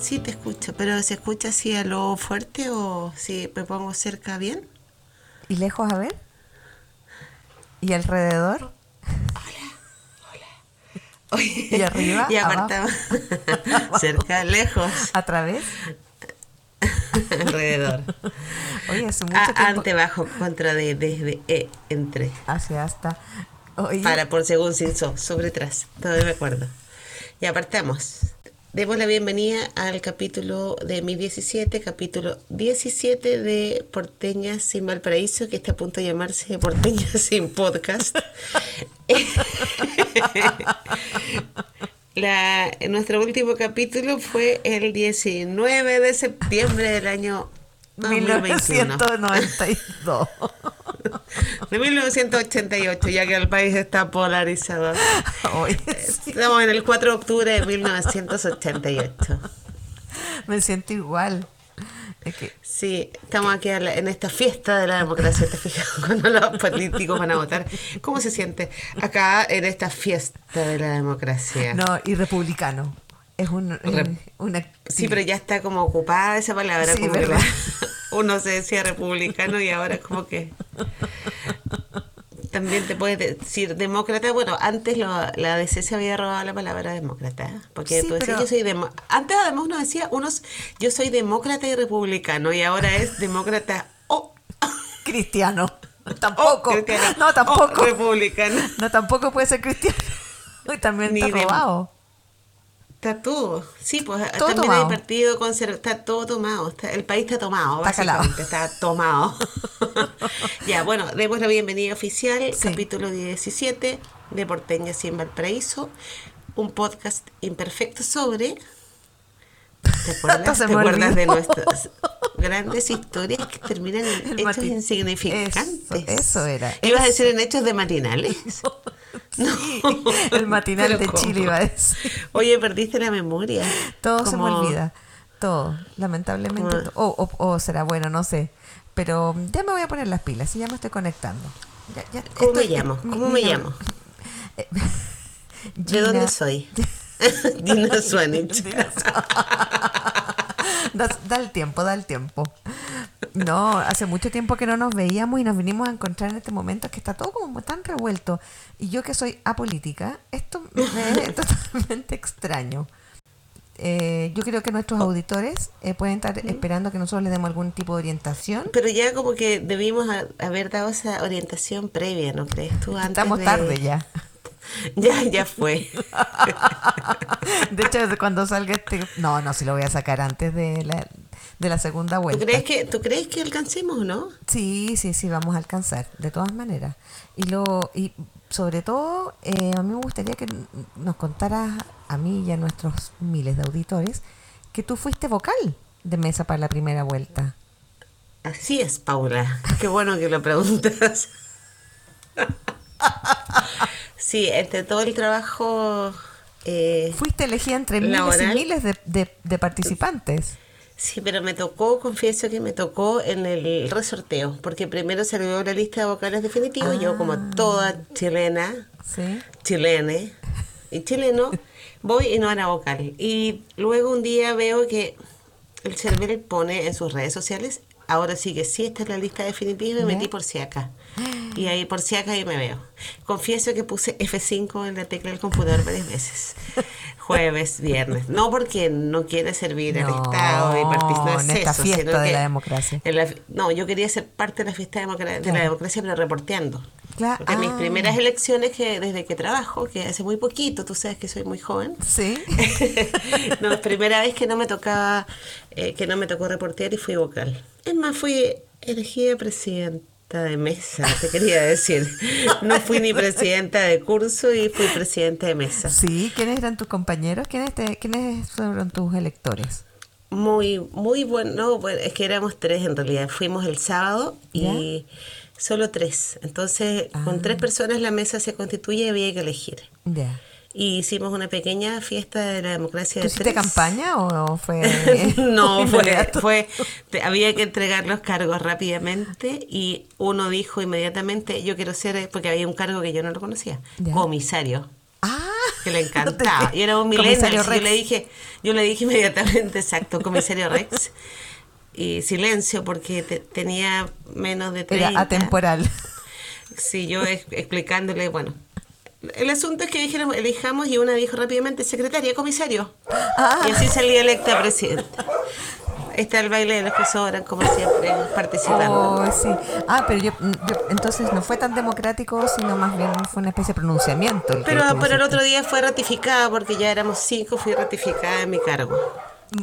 Sí, 0.00 0.18
te 0.18 0.30
escucho, 0.30 0.72
pero 0.74 1.02
¿se 1.02 1.14
escucha 1.14 1.48
así 1.48 1.74
a 1.76 1.84
lo 1.84 2.16
fuerte 2.16 2.70
o 2.70 3.12
si 3.16 3.52
me 3.54 3.64
pongo 3.64 3.92
cerca 3.94 4.38
bien? 4.38 4.66
¿Y 5.48 5.56
lejos 5.56 5.92
a 5.92 5.98
ver? 5.98 6.14
¿Y 7.80 7.92
alrededor? 7.92 8.72
Oye, 11.30 11.68
¿Y 11.70 11.82
arriba? 11.82 12.26
Y 12.30 12.36
apartamos. 12.36 12.90
cerca, 14.00 14.44
lejos, 14.44 14.90
¿A 15.12 15.22
través? 15.22 15.64
alrededor. 17.30 18.02
Oye, 18.88 19.06
hace 19.06 19.24
mucho 19.24 19.36
A- 19.38 19.44
tiempo. 19.46 19.62
ante, 19.80 19.94
bajo, 19.94 20.26
contra, 20.38 20.74
de, 20.74 20.94
desde, 20.94 21.40
e, 21.48 21.68
entre. 21.90 22.30
Hacia 22.46 22.84
hasta. 22.84 23.18
Oye, 23.76 24.02
Para, 24.02 24.28
por, 24.28 24.44
según, 24.44 24.72
sin, 24.74 24.96
so, 24.96 25.16
sobre, 25.16 25.50
tras. 25.50 25.86
Todavía 26.00 26.24
me 26.24 26.30
acuerdo. 26.30 26.66
Y 27.40 27.46
apartamos. 27.46 28.34
Demos 28.72 28.98
la 28.98 29.06
bienvenida 29.06 29.60
al 29.76 30.00
capítulo 30.00 30.74
de 30.84 30.96
2017, 30.96 31.80
capítulo 31.80 32.36
17 32.48 33.40
de 33.40 33.86
Porteñas 33.92 34.64
sin 34.64 34.86
Valparaíso, 34.86 35.48
que 35.48 35.54
está 35.56 35.70
a 35.72 35.76
punto 35.76 36.00
de 36.00 36.08
llamarse 36.08 36.58
Porteñas 36.58 37.10
sin 37.12 37.48
Podcast. 37.50 38.18
La, 42.16 42.72
nuestro 42.88 43.22
último 43.22 43.54
capítulo 43.54 44.18
fue 44.18 44.60
el 44.64 44.92
19 44.92 46.00
de 46.00 46.14
septiembre 46.14 46.90
del 46.90 47.06
año 47.06 47.48
2021. 47.96 48.96
1992. 48.96 50.28
De 51.70 51.78
1988, 51.78 53.08
ya 53.08 53.26
que 53.26 53.34
el 53.36 53.48
país 53.48 53.74
está 53.74 54.10
polarizado. 54.10 54.94
Sí, 54.94 56.30
Estamos 56.30 56.62
en 56.62 56.70
el 56.70 56.82
4 56.84 57.10
de 57.10 57.16
octubre 57.16 57.60
de 57.60 57.66
1988. 57.66 59.40
me 60.46 60.60
siento 60.60 60.92
igual. 60.92 61.46
Es 62.24 62.34
que, 62.34 62.52
Sí, 62.62 63.10
estamos 63.22 63.54
aquí 63.54 63.68
en 63.70 64.08
esta 64.08 64.28
fiesta 64.28 64.78
de 64.80 64.86
la 64.86 64.98
democracia, 64.98 65.48
¿te 65.48 65.56
fijas? 65.56 65.88
Cuando 66.06 66.28
los 66.30 66.58
políticos 66.58 67.18
van 67.18 67.30
a 67.30 67.36
votar. 67.36 67.64
¿Cómo 68.00 68.20
se 68.20 68.30
siente 68.30 68.70
acá 69.00 69.44
en 69.48 69.64
esta 69.64 69.88
fiesta 69.90 70.40
de 70.54 70.78
la 70.78 70.90
democracia? 70.92 71.74
no, 71.74 71.84
y 72.04 72.14
republicano. 72.14 72.94
Es 73.36 73.50
un, 73.50 73.78
Rep- 73.78 74.18
una. 74.38 74.66
Sí, 74.88 75.06
pero 75.08 75.20
ya 75.20 75.36
está 75.36 75.62
como 75.62 75.82
ocupada 75.82 76.38
esa 76.38 76.54
palabra. 76.56 76.92
Sí, 76.94 77.00
como 77.02 77.12
que 77.12 77.26
la- 77.26 77.38
uno 78.10 78.40
se 78.40 78.50
decía 78.50 78.82
republicano 78.82 79.60
y 79.60 79.70
ahora 79.70 79.94
es 79.96 80.00
como 80.00 80.26
que... 80.26 80.52
También 82.50 82.86
te 82.86 82.96
puedes 82.96 83.18
decir 83.18 83.76
demócrata. 83.76 84.32
Bueno, 84.32 84.56
antes 84.60 84.96
lo- 84.96 85.06
la 85.36 85.56
DC 85.56 85.82
se 85.82 85.94
había 85.94 86.16
robado 86.16 86.42
la 86.44 86.54
palabra 86.54 86.92
demócrata. 86.92 87.50
Porque 87.74 88.00
Sí, 88.00 88.08
tú 88.08 88.14
decías, 88.14 88.26
pero- 88.36 88.40
yo 88.40 88.46
soy 88.46 88.62
demo- 88.62 88.90
Antes 89.08 89.36
además 89.42 89.64
uno 89.66 89.78
decía, 89.78 90.08
unos, 90.12 90.42
yo 90.78 90.90
soy 90.90 91.10
demócrata 91.10 91.66
y 91.66 91.74
republicano. 91.74 92.52
Y 92.52 92.62
ahora 92.62 92.96
es 92.96 93.18
demócrata 93.18 93.88
o... 94.06 94.34
Cristiano. 95.04 95.66
Tampoco. 96.20 96.70
cristiano, 96.70 97.14
no, 97.18 97.34
tampoco. 97.34 97.84
republicano. 97.84 98.56
No, 98.78 98.90
tampoco 98.90 99.30
puede 99.30 99.46
ser 99.46 99.60
cristiano. 99.60 99.98
Y 100.74 100.78
también 100.78 101.12
Ni 101.12 101.20
está 101.20 101.36
robado. 101.42 101.92
Está 103.00 103.22
todo. 103.22 103.64
Sí, 103.80 104.02
pues 104.02 104.20
Todo 104.32 104.48
también 104.48 104.56
tomado. 104.62 104.82
hay 104.82 104.88
partido 104.96 105.38
conservador. 105.38 105.76
Está 105.76 106.04
todo 106.04 106.26
tomado. 106.26 106.68
está- 106.70 106.90
el 106.90 107.04
país 107.04 107.26
está 107.26 107.38
tomado. 107.38 107.78
Está 107.78 107.92
calado. 107.92 108.24
Está 108.38 108.68
tomado. 108.80 109.36
ya, 110.66 110.82
bueno, 110.82 111.06
demos 111.14 111.38
la 111.38 111.46
bienvenida 111.46 111.92
oficial. 111.92 112.42
Sí. 112.52 112.58
Capítulo 112.60 113.08
17 113.10 114.00
de 114.32 114.46
Porteña 114.46 114.92
en 115.04 115.16
Valparaíso. 115.16 115.90
Un 116.56 116.72
podcast 116.72 117.24
imperfecto 117.40 118.02
sobre. 118.02 118.56
¿Te 119.80 120.10
acuerdas, 120.18 120.58
¿Te 120.58 120.64
acuerdas 120.64 121.14
de 121.14 121.26
nuestras 121.26 121.90
grandes 122.36 122.90
historias 122.90 123.46
que 123.46 123.60
terminan 123.60 124.04
en 124.06 124.32
El 124.32 124.40
hechos 124.40 124.64
insignificantes? 124.64 125.84
Eso- 125.88 126.04
eso 126.08 126.46
era, 126.46 126.74
¿Ibas 126.82 127.02
a 127.02 127.06
decir 127.06 127.26
en 127.28 127.38
hechos 127.38 127.62
de 127.62 127.74
matinales? 127.74 128.36
Sí, 129.30 129.82
el 130.32 130.46
matinal 130.46 130.86
Pero 130.88 130.98
de 130.98 131.06
¿cómo? 131.06 131.18
Chile 131.18 131.40
iba 131.42 131.56
a 131.56 131.60
decir. 131.60 132.12
Oye, 132.32 132.58
perdiste 132.58 132.98
la 132.98 133.10
memoria. 133.10 133.64
Todo 134.00 134.26
se 134.26 134.36
me 134.36 134.44
olvida. 134.44 134.92
Todo. 135.40 135.78
Lamentablemente. 135.96 136.90
Como- 136.92 137.08
O, 137.08 137.30
o- 137.38 137.46
o 137.52 137.58
será 137.58 137.84
bueno, 137.84 138.10
no 138.10 138.24
sé. 138.24 138.50
Pero 138.94 139.34
ya 139.52 139.62
me 139.62 139.72
voy 139.72 139.82
a 139.82 139.88
poner 139.88 140.08
las 140.08 140.20
pilas 140.22 140.54
y 140.56 140.58
ya 140.58 140.66
me 140.66 140.74
estoy 140.74 140.90
conectando. 140.90 141.42
Ya- 141.94 142.04
ya 142.12 142.24
¿Cómo 142.36 142.52
me 142.52 142.64
llamo? 142.64 142.98
mi- 143.02 143.10
¿Cómo 143.12 143.28
me 143.30 143.40
llamo? 143.42 143.72
¿De 144.56 145.84
Gina- 145.86 146.06
dónde 146.08 146.28
soy? 146.28 146.68
Swanich. 148.02 148.62
Da, 150.98 151.08
da 151.28 151.36
el 151.36 151.50
tiempo, 151.50 151.82
da 151.84 151.94
el 151.94 152.04
tiempo. 152.04 152.42
No, 153.34 153.78
hace 153.78 154.04
mucho 154.06 154.30
tiempo 154.30 154.56
que 154.56 154.66
no 154.66 154.76
nos 154.76 154.94
veíamos 154.94 155.40
y 155.40 155.44
nos 155.44 155.56
vinimos 155.56 155.88
a 155.88 155.92
encontrar 155.92 156.30
en 156.30 156.36
este 156.36 156.52
momento 156.52 156.90
que 156.90 156.98
está 156.98 157.14
todo 157.14 157.32
como 157.32 157.62
tan 157.62 157.82
revuelto. 157.84 158.40
Y 158.78 158.88
yo 158.90 159.02
que 159.02 159.14
soy 159.14 159.38
apolítica, 159.44 160.18
esto 160.32 160.62
me 160.74 160.82
es 161.22 161.34
totalmente 161.34 162.14
extraño. 162.14 162.86
Eh, 163.80 164.32
yo 164.34 164.42
creo 164.42 164.60
que 164.60 164.72
nuestros 164.72 165.00
auditores 165.00 165.70
eh, 165.82 165.94
pueden 165.94 166.16
estar 166.16 166.36
esperando 166.46 166.90
que 166.90 166.98
nosotros 166.98 167.22
les 167.22 167.30
demos 167.32 167.46
algún 167.48 167.70
tipo 167.70 167.94
de 167.94 168.00
orientación. 168.00 168.64
Pero 168.72 168.88
ya 168.88 169.14
como 169.14 169.34
que 169.34 169.60
debimos 169.60 170.08
ha- 170.10 170.26
haber 170.44 170.68
dado 170.68 170.88
esa 170.88 171.22
orientación 171.22 171.88
previa, 171.88 172.32
¿no 172.32 172.46
crees 172.46 172.78
tú? 172.80 172.96
Antes 172.96 173.10
Estamos 173.10 173.38
de- 173.38 173.44
tarde 173.44 173.78
ya. 173.80 174.04
Ya, 174.96 175.22
ya 175.24 175.44
fue. 175.44 175.90
De 177.70 177.82
hecho, 177.84 177.98
desde 177.98 178.16
cuando 178.16 178.46
salga 178.46 178.74
este... 178.74 179.00
No, 179.16 179.40
no, 179.42 179.52
si 179.52 179.64
lo 179.64 179.72
voy 179.74 179.82
a 179.82 179.88
sacar 179.90 180.20
antes 180.20 180.54
de 180.54 180.84
la, 180.84 181.06
de 181.58 181.68
la 181.68 181.78
segunda 181.78 182.16
¿Tú 182.16 182.22
vuelta. 182.22 182.44
crees 182.44 182.64
que, 182.64 182.84
¿Tú 182.84 183.00
crees 183.00 183.28
que 183.28 183.42
alcancemos 183.42 183.98
o 183.98 184.04
no? 184.04 184.28
Sí, 184.46 184.96
sí, 184.96 185.14
sí, 185.14 185.28
vamos 185.28 185.54
a 185.54 185.58
alcanzar, 185.58 186.08
de 186.18 186.30
todas 186.30 186.52
maneras. 186.52 186.96
Y 187.36 187.44
lo 187.44 187.90
y 187.94 188.12
sobre 188.50 188.82
todo, 188.82 189.34
eh, 189.42 189.72
a 189.76 189.82
mí 189.82 189.94
me 189.94 190.00
gustaría 190.00 190.34
que 190.34 190.46
nos 190.96 191.16
contaras 191.16 191.70
a 192.08 192.16
mí 192.18 192.44
y 192.46 192.52
a 192.52 192.56
nuestros 192.56 193.12
miles 193.20 193.56
de 193.56 193.62
auditores 193.62 194.22
que 194.72 194.82
tú 194.82 194.96
fuiste 194.96 195.28
vocal 195.28 195.76
de 196.04 196.16
mesa 196.16 196.44
para 196.44 196.58
la 196.58 196.68
primera 196.68 197.02
vuelta. 197.02 197.54
Así 198.42 198.80
es, 198.80 198.98
Paula. 198.98 199.60
Qué 199.80 199.88
bueno 199.88 200.16
que 200.18 200.28
lo 200.28 200.42
preguntas. 200.42 201.28
Sí, 204.16 204.48
entre 204.52 204.82
todo 204.82 205.00
el 205.02 205.14
trabajo... 205.14 206.12
eh, 206.64 207.12
Fuiste 207.16 207.44
elegida 207.44 207.76
entre 207.76 208.00
miles 208.00 208.40
y 208.42 208.46
miles 208.54 208.82
de, 208.82 208.94
de- 209.06 209.34
de 209.44 209.58
participantes. 209.58 210.56
Sí, 210.96 211.20
pero 211.20 211.40
me 211.42 211.54
tocó, 211.54 212.00
confieso 212.00 212.50
que 212.50 212.58
me 212.60 212.72
tocó 212.72 213.20
en 213.20 213.46
el 213.46 213.88
resorteo, 213.88 214.58
porque 214.60 214.88
primero 214.88 215.24
salió 215.24 215.62
la 215.62 215.72
lista 215.72 216.00
de 216.00 216.06
vocales 216.08 216.42
definitivos, 216.42 216.98
yo 217.00 217.16
como 217.16 217.34
Ah. 217.34 217.50
toda 217.54 218.02
chilena, 218.14 218.90
¿Sí? 219.04 219.38
chilene 219.62 220.32
y 220.90 221.04
chileno, 221.04 221.52
voy 222.02 222.26
y 222.34 222.38
no 222.40 222.50
era 222.50 222.66
vocal. 222.66 223.14
Y 223.16 223.62
luego 223.76 224.10
un 224.10 224.24
día 224.24 224.54
veo 224.54 224.88
que 224.88 225.14
el 225.84 225.94
Cervel 225.96 226.40
pone 226.40 226.88
en 226.88 226.94
sus 226.94 227.12
redes 227.12 227.32
sociales, 227.32 227.80
ahora 228.08 228.34
sí 228.34 228.52
que 228.52 228.64
sí, 228.64 228.84
esta 228.84 229.04
es 229.04 229.08
la 229.08 229.18
lista 229.18 229.44
definitiva 229.44 230.00
y 230.00 230.04
me 230.04 230.12
¿Ya? 230.14 230.18
metí 230.18 230.26
por 230.28 230.42
si 230.42 230.58
acá. 230.58 230.90
Y 231.56 231.66
ahí 231.66 231.84
por 231.84 232.00
si 232.00 232.16
acá 232.16 232.32
ahí 232.32 232.44
me 232.44 232.56
veo. 232.56 232.78
Confieso 233.24 233.74
que 233.74 233.84
puse 233.84 234.16
F5 234.18 234.86
en 234.88 234.94
la 234.96 235.04
tecla 235.06 235.30
del 235.30 235.40
computador 235.40 235.84
varias 235.84 236.08
veces. 236.08 236.54
Jueves, 237.18 237.80
viernes. 237.80 238.28
No 238.30 238.50
porque 238.50 238.88
no 238.88 239.26
quiera 239.26 239.52
servir 239.52 239.98
al 239.98 240.06
No, 240.06 240.22
Estado 240.22 240.80
y 240.80 240.84
participar 240.84 241.40
en 241.44 241.50
esta 241.50 241.74
fiesta 241.74 242.22
de 242.22 242.32
la 242.32 242.40
democracia. 242.40 243.00
en 243.04 243.16
la 243.16 243.26
fi- 243.26 243.34
no, 243.48 243.70
yo 243.70 243.84
quería 243.86 244.08
ser 244.08 244.26
parte 244.26 244.64
de 244.64 244.70
la 244.70 244.74
fiesta 244.76 245.00
de 245.00 245.06
la 245.06 245.16
Claro. 245.16 245.42
democracia, 245.42 246.00
pero 246.00 246.14
reporteando. 246.14 246.82
Cla- 247.18 247.36
Porque 247.36 247.56
mis 247.56 247.68
ah. 247.70 247.76
primeras 247.78 248.16
elecciones 248.16 248.70
que 248.70 248.98
desde 249.00 249.24
que 249.26 249.34
trabajo, 249.34 249.88
que 249.88 250.02
hace 250.04 250.22
muy 250.22 250.36
poquito, 250.38 250.84
tú 250.86 250.94
sabes 250.94 251.18
que 251.18 251.28
soy 251.28 251.44
muy 251.44 251.58
joven. 251.58 251.96
¿Sí? 252.06 252.38
no, 253.60 253.72
es 253.74 253.80
primera 253.80 254.20
vez 254.20 254.34
que 254.34 254.46
no 254.46 254.56
me 254.56 254.66
tocaba, 254.66 255.26
eh, 255.72 255.92
que 255.94 256.06
no 256.06 256.16
me 256.16 256.26
tocó 256.26 256.48
reportear 256.48 256.94
y 256.94 256.96
fui 256.96 257.16
vocal. 257.16 257.62
Es 257.84 257.94
más, 257.94 258.16
fui 258.16 258.54
elegida 258.80 259.36
presidenta 259.36 260.04
de 260.36 260.56
mesa, 260.58 261.06
te 261.20 261.28
quería 261.30 261.62
decir. 261.62 262.06
No 262.62 262.78
fui 262.80 263.00
ni 263.00 263.14
presidenta 263.14 263.80
de 263.80 264.00
curso 264.00 264.52
y 264.52 264.68
fui 264.68 264.86
presidenta 264.88 265.46
de 265.46 265.54
mesa. 265.54 265.88
Sí, 265.88 266.30
¿quiénes 266.36 266.58
eran 266.58 266.76
tus 266.76 266.86
compañeros? 266.86 267.48
¿Quiénes, 267.48 267.74
te- 267.74 267.96
quiénes 267.96 268.50
fueron 268.50 268.90
tus 268.90 269.14
electores? 269.14 269.84
Muy, 270.30 270.78
muy 270.92 271.24
bueno. 271.24 271.52
No, 271.54 271.78
bueno, 271.78 271.98
es 272.00 272.12
que 272.12 272.26
éramos 272.26 272.60
tres 272.60 272.84
en 272.84 272.94
realidad. 272.94 273.28
Fuimos 273.30 273.64
el 273.64 273.78
sábado 273.78 274.36
y 274.52 275.06
solo 275.56 275.88
tres. 275.90 276.38
Entonces, 276.42 277.06
Ah. 277.14 277.22
con 277.24 277.40
tres 277.40 277.56
personas 277.56 277.98
la 278.02 278.10
mesa 278.10 278.38
se 278.38 278.52
constituye 278.52 279.04
y 279.04 279.08
había 279.08 279.32
que 279.32 279.40
elegir. 279.40 279.76
Ya. 280.04 280.38
Y 280.80 280.98
hicimos 280.98 281.32
una 281.32 281.48
pequeña 281.48 282.00
fiesta 282.00 282.40
de 282.52 282.62
la 282.62 282.70
democracia 282.70 283.20
¿Tú 283.20 283.26
de 283.26 283.34
hiciste 283.34 283.52
campaña 283.52 284.16
o 284.16 284.56
fue.? 284.58 285.34
no, 285.36 285.88
fue, 285.88 286.28
fue 286.40 286.68
te- 287.10 287.20
había 287.22 287.52
que 287.56 287.62
entregar 287.64 288.06
los 288.06 288.20
cargos 288.20 288.62
rápidamente 288.62 289.66
y 289.68 290.06
uno 290.18 290.48
dijo 290.50 290.80
inmediatamente, 290.80 291.64
yo 291.64 291.74
quiero 291.74 291.94
ser, 291.94 292.28
porque 292.30 292.48
había 292.48 292.68
un 292.68 292.74
cargo 292.74 293.00
que 293.02 293.12
yo 293.12 293.24
no 293.24 293.30
lo 293.32 293.40
conocía, 293.40 293.80
Ya. 293.98 294.12
comisario. 294.12 294.88
Ah, 295.20 295.48
que 295.82 295.90
le 295.90 295.98
encantaba. 296.06 296.70
Y 296.72 296.82
era 296.82 296.96
un. 296.96 297.12
Comisario 297.12 297.64
Yo 297.64 297.80
le 297.80 297.90
dije, 297.90 298.28
yo 298.62 298.72
le 298.72 298.82
dije 298.82 299.02
inmediatamente, 299.02 299.80
exacto, 299.80 300.20
comisario 300.20 300.68
Rex. 300.76 301.10
Y 301.92 302.22
silencio 302.22 302.84
porque 302.84 303.24
te- 303.24 303.40
tenía 303.40 304.08
menos 304.32 304.72
de 304.74 304.84
30. 304.84 305.10
Era 305.10 305.20
atemporal. 305.22 305.90
Sí, 306.76 307.08
yo 307.08 307.24
ex- 307.24 307.46
explicándole, 307.50 308.28
bueno. 308.28 308.54
El 309.34 309.50
asunto 309.50 309.84
es 309.84 309.90
que 309.90 309.98
dijeron, 309.98 310.32
elijamos 310.34 310.86
y 310.86 310.98
una 310.98 311.12
dijo 311.12 311.36
rápidamente, 311.36 311.82
secretaria, 311.84 312.34
comisario. 312.34 312.94
Y 313.66 313.70
así 313.72 313.88
salía 313.88 314.20
electa 314.20 314.60
presidenta. 314.60 315.24
Está 316.14 316.40
el 316.40 316.48
baile 316.48 316.74
de 316.76 316.82
los 316.82 316.94
que 316.94 317.04
sobran, 317.04 317.44
como 317.44 317.62
siempre, 317.74 318.12
participando. 318.34 318.92
Oh, 319.22 319.32
sí. 319.32 319.48
Ah, 319.86 320.04
pero 320.06 320.20
yo, 320.20 320.32
yo- 320.40 320.76
entonces 320.90 321.32
no 321.32 321.42
fue 321.42 321.56
tan 321.56 321.74
democrático, 321.76 322.44
sino 322.48 322.76
más 322.76 322.96
bien 322.96 323.12
fue 323.32 323.40
una 323.40 323.50
especie 323.50 323.72
de 323.72 323.80
pronunciamiento. 323.80 324.52
el 324.52 324.64
Pero, 324.64 324.82
pero 325.00 325.14
el 325.14 325.22
otro 325.22 325.42
día 325.42 325.62
fue 325.62 325.80
ratificada, 325.80 326.50
porque 326.50 326.76
ya 326.76 326.90
éramos 326.90 327.18
cinco, 327.18 327.56
fui 327.56 327.72
ratificada 327.74 328.42
en 328.42 328.50
mi 328.50 328.58
cargo. 328.60 328.96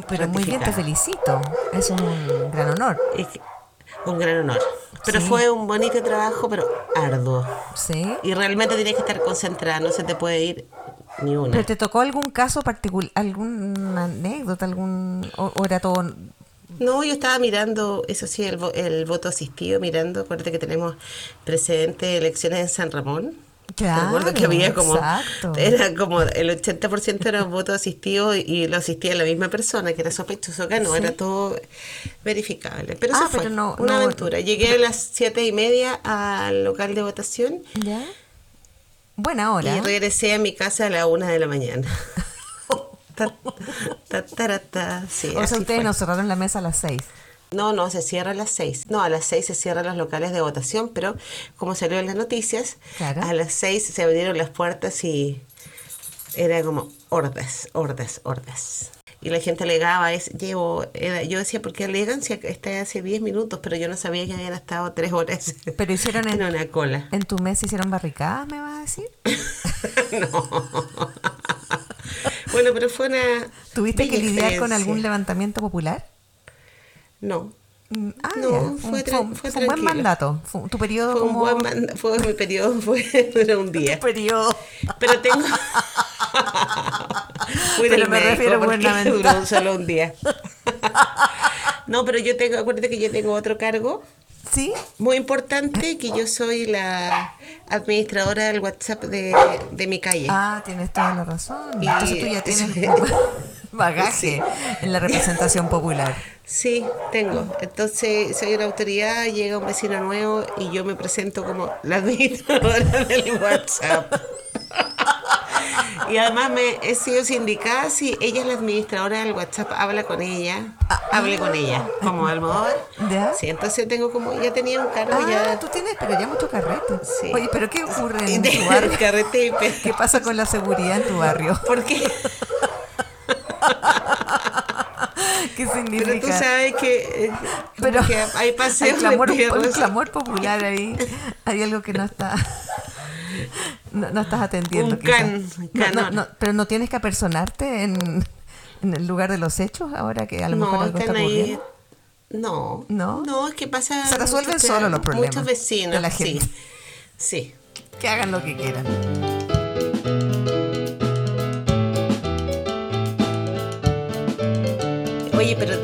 Pero 0.08 0.28
muy 0.28 0.44
bien, 0.44 0.60
te 0.60 0.66
ratificada. 0.66 0.72
felicito. 0.72 1.40
Es 1.74 1.90
un 1.90 2.50
gran 2.50 2.70
honor. 2.70 3.00
Que- 3.14 3.40
un 4.06 4.18
gran 4.18 4.38
honor. 4.38 4.58
Pero 5.06 5.20
Sí. 5.20 5.26
fue 5.28 5.48
un 5.50 5.66
bonito 5.66 6.02
trabajo, 6.02 6.48
pero 6.48 6.66
arduo. 6.94 7.46
Sí. 7.74 8.14
Y 8.22 8.34
realmente 8.34 8.74
tienes 8.74 8.94
que 8.94 9.00
estar 9.00 9.22
concentrada, 9.22 9.80
no 9.80 9.90
se 9.92 10.02
te 10.04 10.14
puede 10.16 10.42
ir 10.44 10.66
ni 11.22 11.36
una. 11.36 11.52
¿Pero 11.52 11.64
te 11.64 11.76
tocó 11.76 12.00
algún 12.00 12.30
caso 12.30 12.60
particular, 12.62 13.10
alguna 13.14 14.04
anécdota, 14.04 14.64
algún 14.66 15.30
o, 15.36 15.52
o 15.54 15.64
era 15.64 15.80
todo 15.80 16.02
No, 16.80 17.02
yo 17.04 17.12
estaba 17.12 17.38
mirando, 17.38 18.02
eso 18.08 18.26
sí, 18.26 18.44
el, 18.44 18.58
el 18.74 19.04
voto 19.06 19.28
asistido, 19.28 19.80
mirando, 19.80 20.20
acuérdate 20.20 20.52
que 20.52 20.58
tenemos 20.58 20.96
precedente 21.44 22.04
de 22.06 22.16
elecciones 22.18 22.58
en 22.60 22.68
San 22.68 22.90
Ramón. 22.90 23.34
Claro, 23.76 24.04
Recuerdo 24.06 24.32
que 24.34 24.44
había 24.46 24.72
como, 24.72 24.94
exacto. 24.96 25.52
era 25.56 25.94
como 25.94 26.22
el 26.22 26.48
80% 26.50 27.26
era 27.26 27.44
voto 27.44 27.74
asistido 27.74 28.34
y 28.34 28.66
lo 28.68 28.78
asistía 28.78 29.14
la 29.14 29.24
misma 29.24 29.48
persona, 29.48 29.92
que 29.92 30.00
era 30.00 30.10
sospechoso 30.10 30.62
acá, 30.62 30.80
no, 30.80 30.92
Sí. 30.92 30.96
era 30.96 31.12
todo 31.12 31.60
verificable. 32.24 32.96
Pero 32.96 33.14
Ah, 33.14 33.26
eso 33.28 33.38
fue 33.38 33.50
no- 33.50 33.76
una 33.78 33.92
no- 33.92 33.98
aventura. 34.04 34.40
Llegué 34.40 34.72
a 34.74 34.78
las 34.78 34.96
siete 35.12 35.44
y 35.44 35.52
media 35.52 36.00
al 36.04 36.64
local 36.64 36.94
de 36.94 37.02
votación 37.02 37.62
¿Ya? 37.74 38.02
Buena 39.16 39.52
hora. 39.52 39.76
y 39.76 39.80
regresé 39.80 40.32
a 40.32 40.38
mi 40.38 40.54
casa 40.54 40.86
a 40.86 40.90
la 40.90 41.06
una 41.06 41.28
de 41.28 41.38
la 41.38 41.46
mañana. 41.46 41.86
Ta, 43.16 43.34
ta, 44.08 44.24
ta, 44.26 44.58
ta, 44.58 45.04
sí, 45.10 45.28
o 45.28 45.46
sea, 45.46 45.58
ustedes 45.58 45.76
fue. 45.78 45.84
nos 45.84 45.96
cerraron 45.96 46.28
la 46.28 46.36
mesa 46.36 46.58
a 46.58 46.62
las 46.62 46.76
seis. 46.78 47.00
No, 47.52 47.72
no, 47.72 47.90
se 47.90 48.02
cierra 48.02 48.32
a 48.32 48.34
las 48.34 48.50
seis. 48.50 48.84
No, 48.88 49.02
a 49.02 49.08
las 49.08 49.24
seis 49.24 49.46
se 49.46 49.54
cierran 49.54 49.86
los 49.86 49.96
locales 49.96 50.32
de 50.32 50.40
votación, 50.40 50.90
pero 50.92 51.16
como 51.56 51.74
salió 51.74 51.98
en 51.98 52.06
las 52.06 52.16
noticias, 52.16 52.76
Claro. 52.98 53.22
a 53.22 53.32
las 53.32 53.52
seis 53.52 53.86
se 53.86 54.02
abrieron 54.02 54.36
las 54.36 54.50
puertas 54.50 55.04
y 55.04 55.40
era 56.34 56.62
como 56.62 56.88
hordas, 57.08 57.68
hordas, 57.72 58.20
hordas. 58.24 58.90
Y 59.22 59.30
la 59.30 59.40
gente 59.40 59.64
alegaba, 59.64 60.12
es, 60.12 60.26
llevo, 60.30 60.84
era- 60.92 61.22
yo 61.22 61.38
decía, 61.38 61.62
¿por 61.62 61.72
qué 61.72 61.84
alegan 61.86 62.22
si 62.22 62.34
está 62.34 62.80
hace 62.80 63.00
10 63.02 63.22
minutos? 63.22 63.60
Pero 63.62 63.74
yo 63.76 63.88
no 63.88 63.96
sabía 63.96 64.26
que 64.26 64.34
habían 64.34 64.52
estado 64.52 64.92
tres 64.92 65.12
horas 65.12 65.54
Pero 65.76 65.92
hicieron 65.92 66.28
en, 66.28 66.42
en 66.42 66.48
una 66.54 66.66
cola. 66.68 67.08
en 67.12 67.22
tu 67.22 67.38
mesa 67.38 67.64
hicieron 67.66 67.90
barricadas, 67.90 68.46
me 68.46 68.60
vas 68.60 68.78
a 68.78 68.80
decir. 68.82 69.08
no. 70.20 70.48
bueno, 72.52 72.70
pero 72.74 72.88
fue 72.88 73.06
una... 73.08 73.50
¿Tuviste 73.74 74.08
que 74.08 74.18
lidiar 74.18 74.58
con 74.58 74.72
algún 74.72 75.02
levantamiento 75.02 75.60
popular? 75.60 76.06
No. 77.20 77.52
Mm, 77.90 78.10
Ah, 78.22 78.30
No, 78.38 78.76
fue 78.78 79.02
Fue, 79.04 79.26
fue 79.34 79.50
fue 79.52 79.60
un 79.62 79.66
buen 79.66 79.84
mandato. 79.84 80.40
Fue 80.44 80.68
tu 80.68 80.76
periodo 80.78 81.12
Fue 81.12 81.22
un 81.22 81.28
como... 81.28 81.40
buen 81.40 81.58
manda- 81.58 81.94
fue 81.96 82.18
mi 82.18 82.32
periodo, 82.32 82.80
fue, 82.80 83.04
duró 83.34 83.60
un 83.60 83.70
día. 83.72 84.00
periodo. 84.00 84.56
Pero 84.98 85.20
tengo. 85.20 85.44
Pero 87.80 88.08
me 88.08 88.20
refiero 88.20 88.58
gubernamental. 88.60 89.12
duró 89.22 89.46
solo 89.46 89.74
un 89.74 89.86
día. 89.86 90.14
No, 91.86 92.04
pero 92.04 92.18
yo 92.18 92.36
tengo, 92.36 92.58
acuérdate 92.58 92.88
que 92.88 92.98
yo 92.98 93.10
tengo 93.12 93.32
otro 93.32 93.56
cargo 93.58 94.02
¿Sí? 94.50 94.72
muy 94.98 95.16
importante, 95.16 95.96
que 95.98 96.08
yo 96.10 96.26
soy 96.26 96.66
la 96.66 97.34
administradora 97.68 98.44
del 98.48 98.58
WhatsApp 98.60 99.04
de, 99.04 99.34
de 99.70 99.86
mi 99.86 100.00
calle. 100.00 100.26
Ah, 100.28 100.62
tienes 100.64 100.92
toda 100.92 101.14
la 101.14 101.24
razón. 101.24 101.82
Y 101.82 101.86
Entonces 101.88 102.18
tú 102.20 102.26
ya 102.26 102.42
tienes 102.42 102.70
bagaje 103.76 104.42
en 104.82 104.92
la 104.92 105.00
representación 105.00 105.68
popular. 105.68 106.14
Sí, 106.44 106.84
tengo. 107.10 107.46
Entonces 107.60 108.36
soy 108.36 108.54
una 108.54 108.64
autoridad, 108.64 109.24
llega 109.26 109.58
un 109.58 109.66
vecino 109.66 110.00
nuevo 110.00 110.44
y 110.56 110.70
yo 110.70 110.84
me 110.84 110.94
presento 110.94 111.44
como 111.44 111.72
la 111.82 111.96
administradora 111.96 112.78
del 113.08 113.32
WhatsApp. 113.42 114.14
Y 116.08 116.18
además 116.18 116.50
me 116.50 116.78
he 116.82 116.94
sido 116.94 117.24
sindicada 117.24 117.90
si 117.90 118.16
ella 118.20 118.42
es 118.42 118.46
la 118.46 118.54
administradora 118.54 119.24
del 119.24 119.32
WhatsApp, 119.32 119.72
habla 119.76 120.04
con 120.04 120.22
ella, 120.22 120.76
hable 121.10 121.36
con 121.36 121.52
ella, 121.52 121.84
como 122.00 122.28
Almodóvar. 122.28 122.76
¿Ya? 123.10 123.34
Sí, 123.34 123.48
entonces 123.48 123.88
tengo 123.88 124.12
como, 124.12 124.40
ya 124.40 124.52
tenía 124.52 124.80
un 124.80 124.88
cargo 124.88 125.14
Ah, 125.14 125.26
ya 125.28 125.58
tú 125.58 125.66
tienes, 125.66 125.96
pero 125.98 126.12
ya 126.12 126.28
mucho 126.28 126.48
carrete. 126.48 127.00
Sí. 127.02 127.32
Oye, 127.34 127.48
pero 127.50 127.68
¿qué 127.68 127.82
ocurre 127.82 128.32
en 128.32 128.42
tu 128.42 128.66
barrio? 128.66 128.92
¿Qué 128.98 129.94
pasa 129.98 130.20
con 130.22 130.36
la 130.36 130.46
seguridad 130.46 130.98
en 130.98 131.08
tu 131.08 131.18
barrio? 131.18 131.58
¿Por 131.66 131.82
qué? 131.82 132.08
¿Qué 135.56 135.66
Pero 135.66 135.70
tú 135.70 135.74
significa? 135.90 136.38
sabes 136.38 136.74
que, 136.76 137.24
eh, 137.26 137.32
Pero 137.80 138.06
que 138.06 138.16
hay 138.16 138.28
Hay 138.36 138.52
paseos 138.52 138.98
clamor, 138.98 139.30
de 139.34 139.36
perros. 139.48 139.68
clamor 139.74 140.10
popular 140.10 140.62
ahí. 140.64 140.96
Hay 141.44 141.62
algo 141.62 141.82
que 141.82 141.92
no 141.92 142.04
está. 142.04 142.34
No, 143.92 144.10
no 144.10 144.20
estás 144.22 144.40
atendiendo. 144.42 144.96
Un 144.96 145.00
can- 145.00 145.46
No, 145.94 146.10
no, 146.10 146.26
pero 146.38 146.52
no 146.52 146.66
tienes 146.66 146.90
que 146.90 146.96
apersonarte 146.96 147.82
en, 147.84 148.24
en 148.82 148.94
el 148.94 149.06
lugar 149.06 149.30
de 149.30 149.38
los 149.38 149.58
hechos 149.60 149.92
ahora 149.94 150.26
que 150.26 150.44
a 150.44 150.48
lo 150.48 150.56
mejor 150.56 150.74
No, 150.78 150.82
algo 150.82 150.98
está 150.98 151.12
ocurriendo. 151.12 151.64
No, 152.30 152.84
¿No? 152.88 153.22
no, 153.24 153.48
es 153.48 153.54
que 153.54 153.68
pasa. 153.68 154.04
Se 154.06 154.18
resuelven 154.18 154.54
mucho 154.54 154.66
solo 154.66 154.88
los 154.88 155.00
problemas 155.00 155.28
Muchos 155.36 155.46
vecinos, 155.46 155.94
de 155.94 156.00
la 156.00 156.10
gente. 156.10 156.44
sí. 156.44 156.54
Sí. 157.18 157.54
Que 158.00 158.08
hagan 158.08 158.30
lo 158.32 158.42
que 158.42 158.54
quieran. 158.56 158.84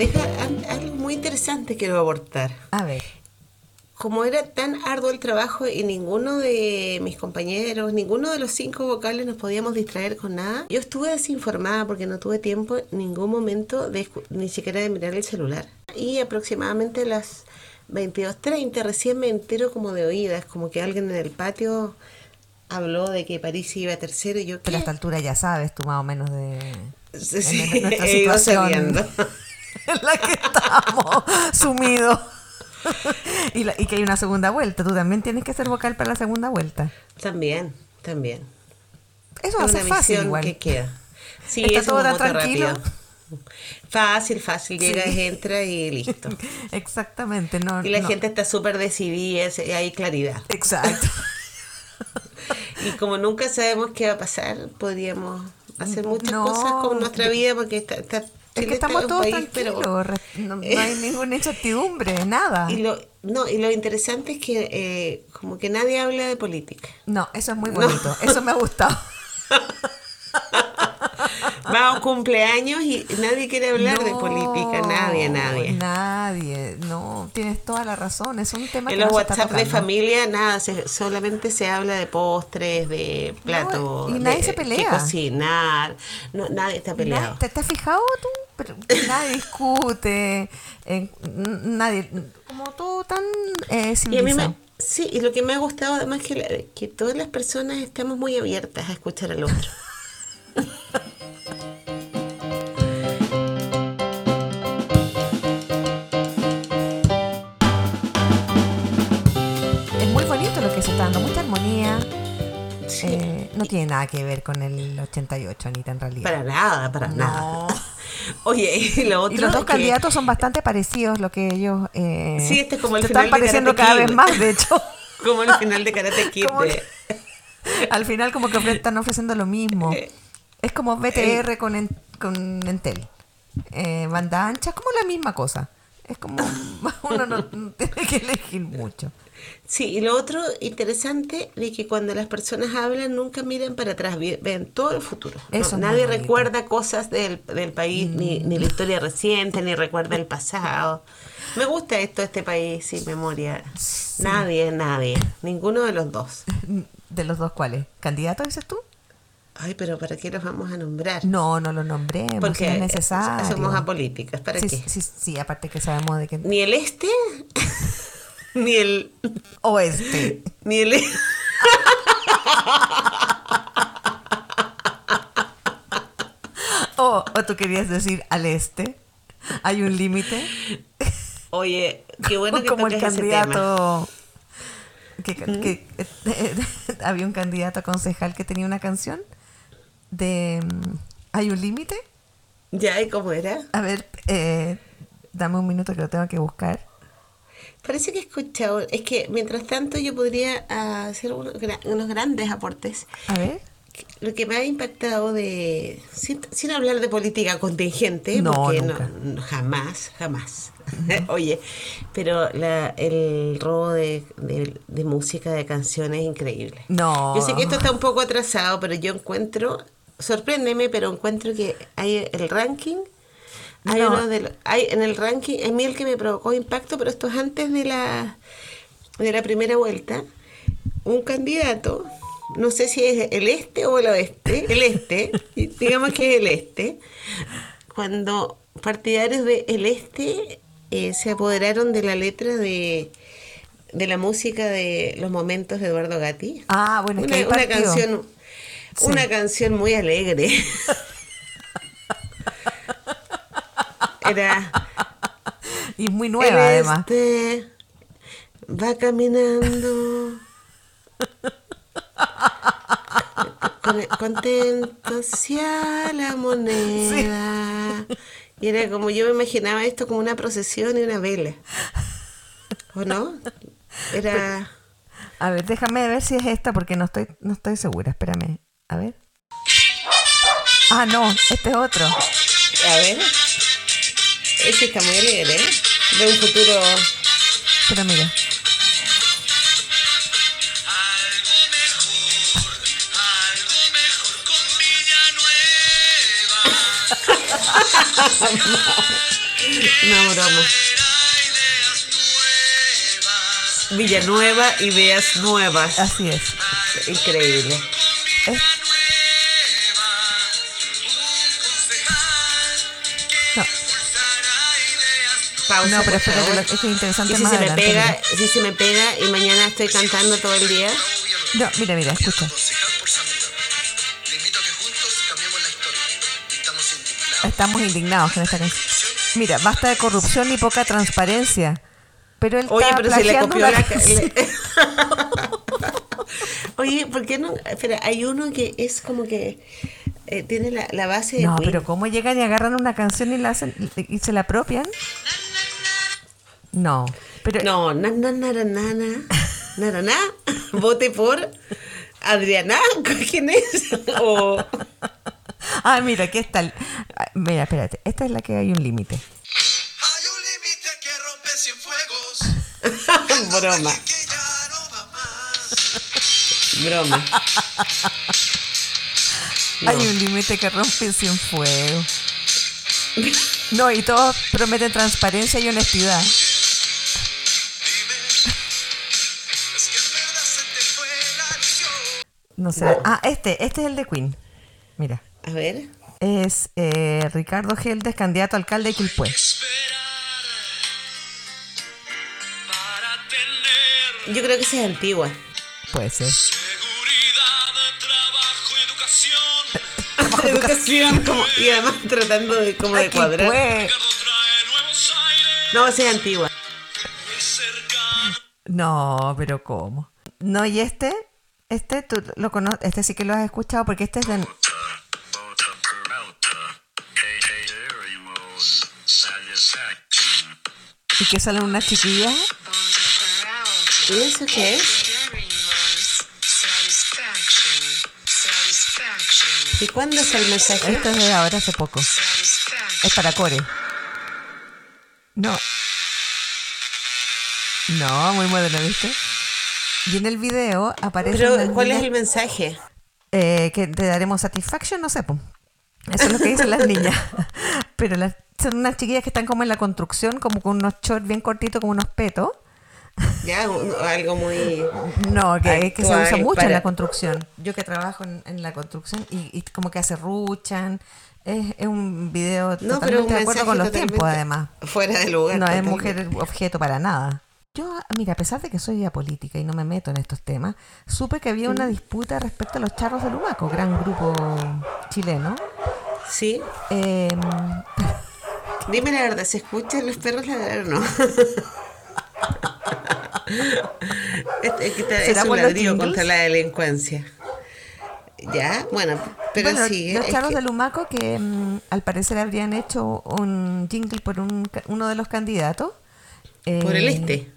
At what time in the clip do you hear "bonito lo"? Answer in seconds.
110.24-110.74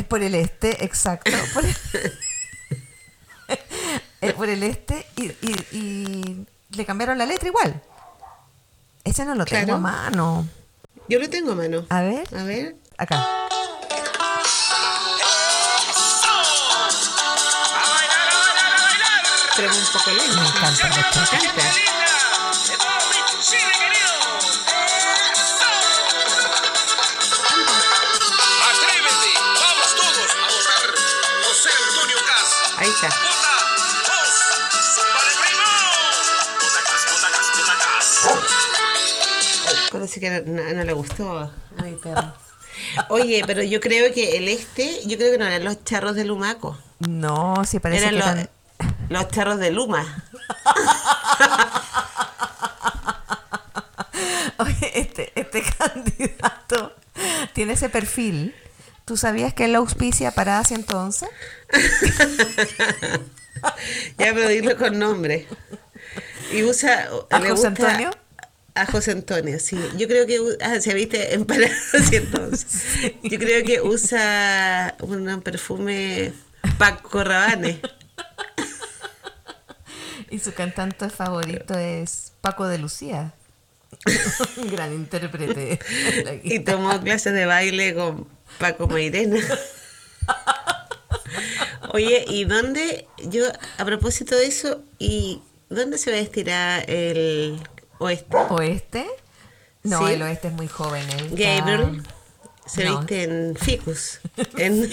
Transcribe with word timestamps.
Es 0.00 0.06
por 0.06 0.22
el 0.22 0.34
este, 0.34 0.82
exacto. 0.82 1.30
Por 1.52 1.62
el, 1.62 1.76
es 4.22 4.32
por 4.32 4.48
el 4.48 4.62
este 4.62 5.06
y, 5.16 5.24
y- 5.26 5.66
y 5.72 6.46
le 6.74 6.86
cambiaron 6.86 7.18
la 7.18 7.26
letra 7.26 7.48
igual. 7.48 7.82
Ese 9.04 9.26
no 9.26 9.34
lo 9.34 9.44
tengo 9.44 9.74
a 9.74 9.78
mano. 9.78 10.48
Yo 11.06 11.18
lo 11.18 11.28
tengo 11.28 11.52
a 11.52 11.54
mano. 11.54 11.84
A 11.90 12.00
ver, 12.00 12.26
A 12.34 12.44
ver. 12.44 12.76
acá. 12.96 13.26
Pero 19.56 19.68
un 19.74 19.86
poco 19.92 20.10
lento. 20.12 20.40
Me 20.40 20.48
encanta 20.48 20.88
los 20.88 21.10
charros. 21.10 21.99
Parece 40.10 40.44
que 40.44 40.50
no, 40.50 40.62
no 40.74 40.82
le 40.84 40.92
gustó. 40.92 41.52
Oye, 43.10 43.44
pero 43.46 43.62
yo 43.62 43.78
creo 43.78 44.12
que 44.12 44.36
el 44.38 44.48
este, 44.48 45.06
yo 45.06 45.16
creo 45.16 45.30
que 45.30 45.38
no 45.38 45.46
eran 45.46 45.62
los 45.62 45.84
charros 45.84 46.16
de 46.16 46.24
Lumaco. 46.24 46.76
No, 46.98 47.64
sí 47.64 47.78
parece 47.78 48.02
Eran 48.08 48.14
que 48.14 48.18
los, 48.18 48.28
eran- 48.28 48.50
los 49.08 49.28
charros 49.28 49.58
de 49.60 49.70
Luma. 49.70 50.04
Oye, 54.58 55.00
este, 55.00 55.30
este 55.38 55.62
candidato 55.78 56.92
tiene 57.54 57.74
ese 57.74 57.88
perfil. 57.88 58.52
¿Tú 59.04 59.16
sabías 59.16 59.54
que 59.54 59.66
él 59.66 59.76
auspicia 59.76 60.32
Parada 60.32 60.64
111? 60.64 61.28
Ya, 64.18 64.34
pero 64.34 64.48
dilo 64.48 64.76
con 64.76 64.98
nombre. 64.98 65.46
Y 66.52 66.62
usa. 66.64 67.08
¿A 67.30 67.38
le 67.38 67.50
José 67.50 67.68
gusta- 67.68 67.86
Antonio? 67.86 68.10
A 68.80 68.86
José 68.86 69.10
Antonio, 69.10 69.58
sí. 69.60 69.78
Yo 69.98 70.08
creo 70.08 70.26
que. 70.26 70.38
Ah, 70.62 70.80
se 70.80 70.94
viste 70.94 71.34
en 71.34 71.44
Parada 71.44 71.68
111. 72.02 73.18
Yo 73.24 73.38
creo 73.38 73.62
que 73.62 73.82
usa 73.82 74.96
un 75.02 75.42
perfume 75.42 76.32
Paco 76.78 77.22
Rabanne. 77.22 77.78
Y 80.30 80.38
su 80.38 80.54
cantante 80.54 81.10
favorito 81.10 81.76
es 81.76 82.32
Paco 82.40 82.66
de 82.68 82.78
Lucía. 82.78 83.34
Un 84.56 84.70
gran 84.70 84.94
intérprete. 84.94 85.78
Y 86.42 86.60
tomó 86.60 86.98
clases 87.02 87.34
de 87.34 87.44
baile 87.44 87.94
con 87.94 88.28
Paco 88.58 88.88
Mairena. 88.88 89.40
Oye, 91.92 92.24
¿y 92.28 92.44
dónde? 92.44 93.06
Yo, 93.24 93.44
a 93.76 93.84
propósito 93.84 94.36
de 94.36 94.46
eso, 94.46 94.82
¿y 94.98 95.42
dónde 95.68 95.98
se 95.98 96.12
va 96.12 96.16
a 96.16 96.20
estirar 96.20 96.88
el 96.88 97.60
oeste? 98.00 98.36
¿Oeste? 98.50 99.06
No, 99.84 100.06
Sí. 100.06 100.14
el 100.14 100.22
oeste 100.22 100.48
es 100.48 100.54
muy 100.54 100.68
joven. 100.68 101.08
él 101.10 101.26
está- 101.38 101.64
Gabriel 101.64 102.02
se 102.66 102.84
No. 102.84 102.98
viste 102.98 103.22
en 103.24 103.56
ficus. 103.56 104.20
En, 104.58 104.90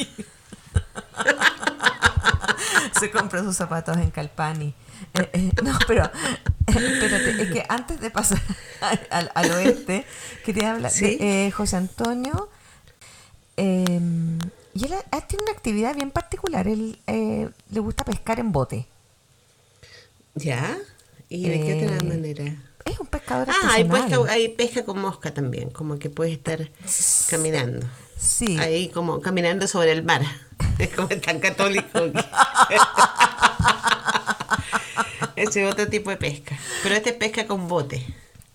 se 2.99 3.11
compra 3.11 3.43
sus 3.43 3.55
zapatos 3.55 3.97
en 3.97 4.09
Calpani. 4.11 4.73
Eh, 5.13 5.29
eh, 5.33 5.51
no, 5.63 5.77
pero 5.87 6.05
eh, 6.05 6.09
espérate, 6.67 7.41
es 7.43 7.51
que 7.51 7.65
antes 7.69 7.99
de 7.99 8.09
pasar 8.09 8.41
al, 9.11 9.31
al 9.35 9.51
oeste, 9.51 10.05
quería 10.45 10.71
hablar 10.73 10.91
Sí. 10.91 11.17
de 11.17 11.47
eh, 11.47 11.51
José 11.51 11.77
Antonio. 11.77 12.49
eh, 13.57 13.99
y 14.73 14.85
él, 14.85 14.93
tiene 15.27 15.43
una 15.43 15.51
actividad 15.53 15.95
bien 15.95 16.11
particular. 16.11 16.67
Él 16.67 16.99
eh, 17.07 17.49
le 17.71 17.79
gusta 17.79 18.03
pescar 18.05 18.39
en 18.39 18.51
bote. 18.51 18.85
¿Ya? 20.35 20.77
¿Y 21.29 21.49
de 21.49 21.59
qué 21.61 21.83
otra 21.83 21.97
Eh, 21.97 22.03
manera? 22.03 22.55
Es 22.91 22.99
un 22.99 23.07
pescador 23.07 23.47
Ah, 23.49 23.71
hay 23.73 23.83
pesca, 23.83 24.17
hay 24.29 24.47
pesca 24.49 24.85
con 24.85 24.99
mosca 24.99 25.33
también, 25.33 25.69
como 25.69 25.97
que 25.99 26.09
puedes 26.09 26.33
estar 26.33 26.69
caminando. 27.29 27.85
Sí. 28.17 28.57
Ahí 28.59 28.89
como 28.89 29.21
caminando 29.21 29.67
sobre 29.67 29.91
el 29.91 30.03
mar. 30.03 30.21
Es 30.79 30.89
como 30.89 31.07
tan 31.09 31.39
católico. 31.39 31.99
Ese 35.35 35.63
es 35.65 35.71
otro 35.71 35.87
tipo 35.87 36.09
de 36.09 36.17
pesca. 36.17 36.57
Pero 36.83 36.95
este 36.95 37.11
es 37.11 37.15
pesca 37.15 37.45
con 37.47 37.67
bote. 37.67 38.05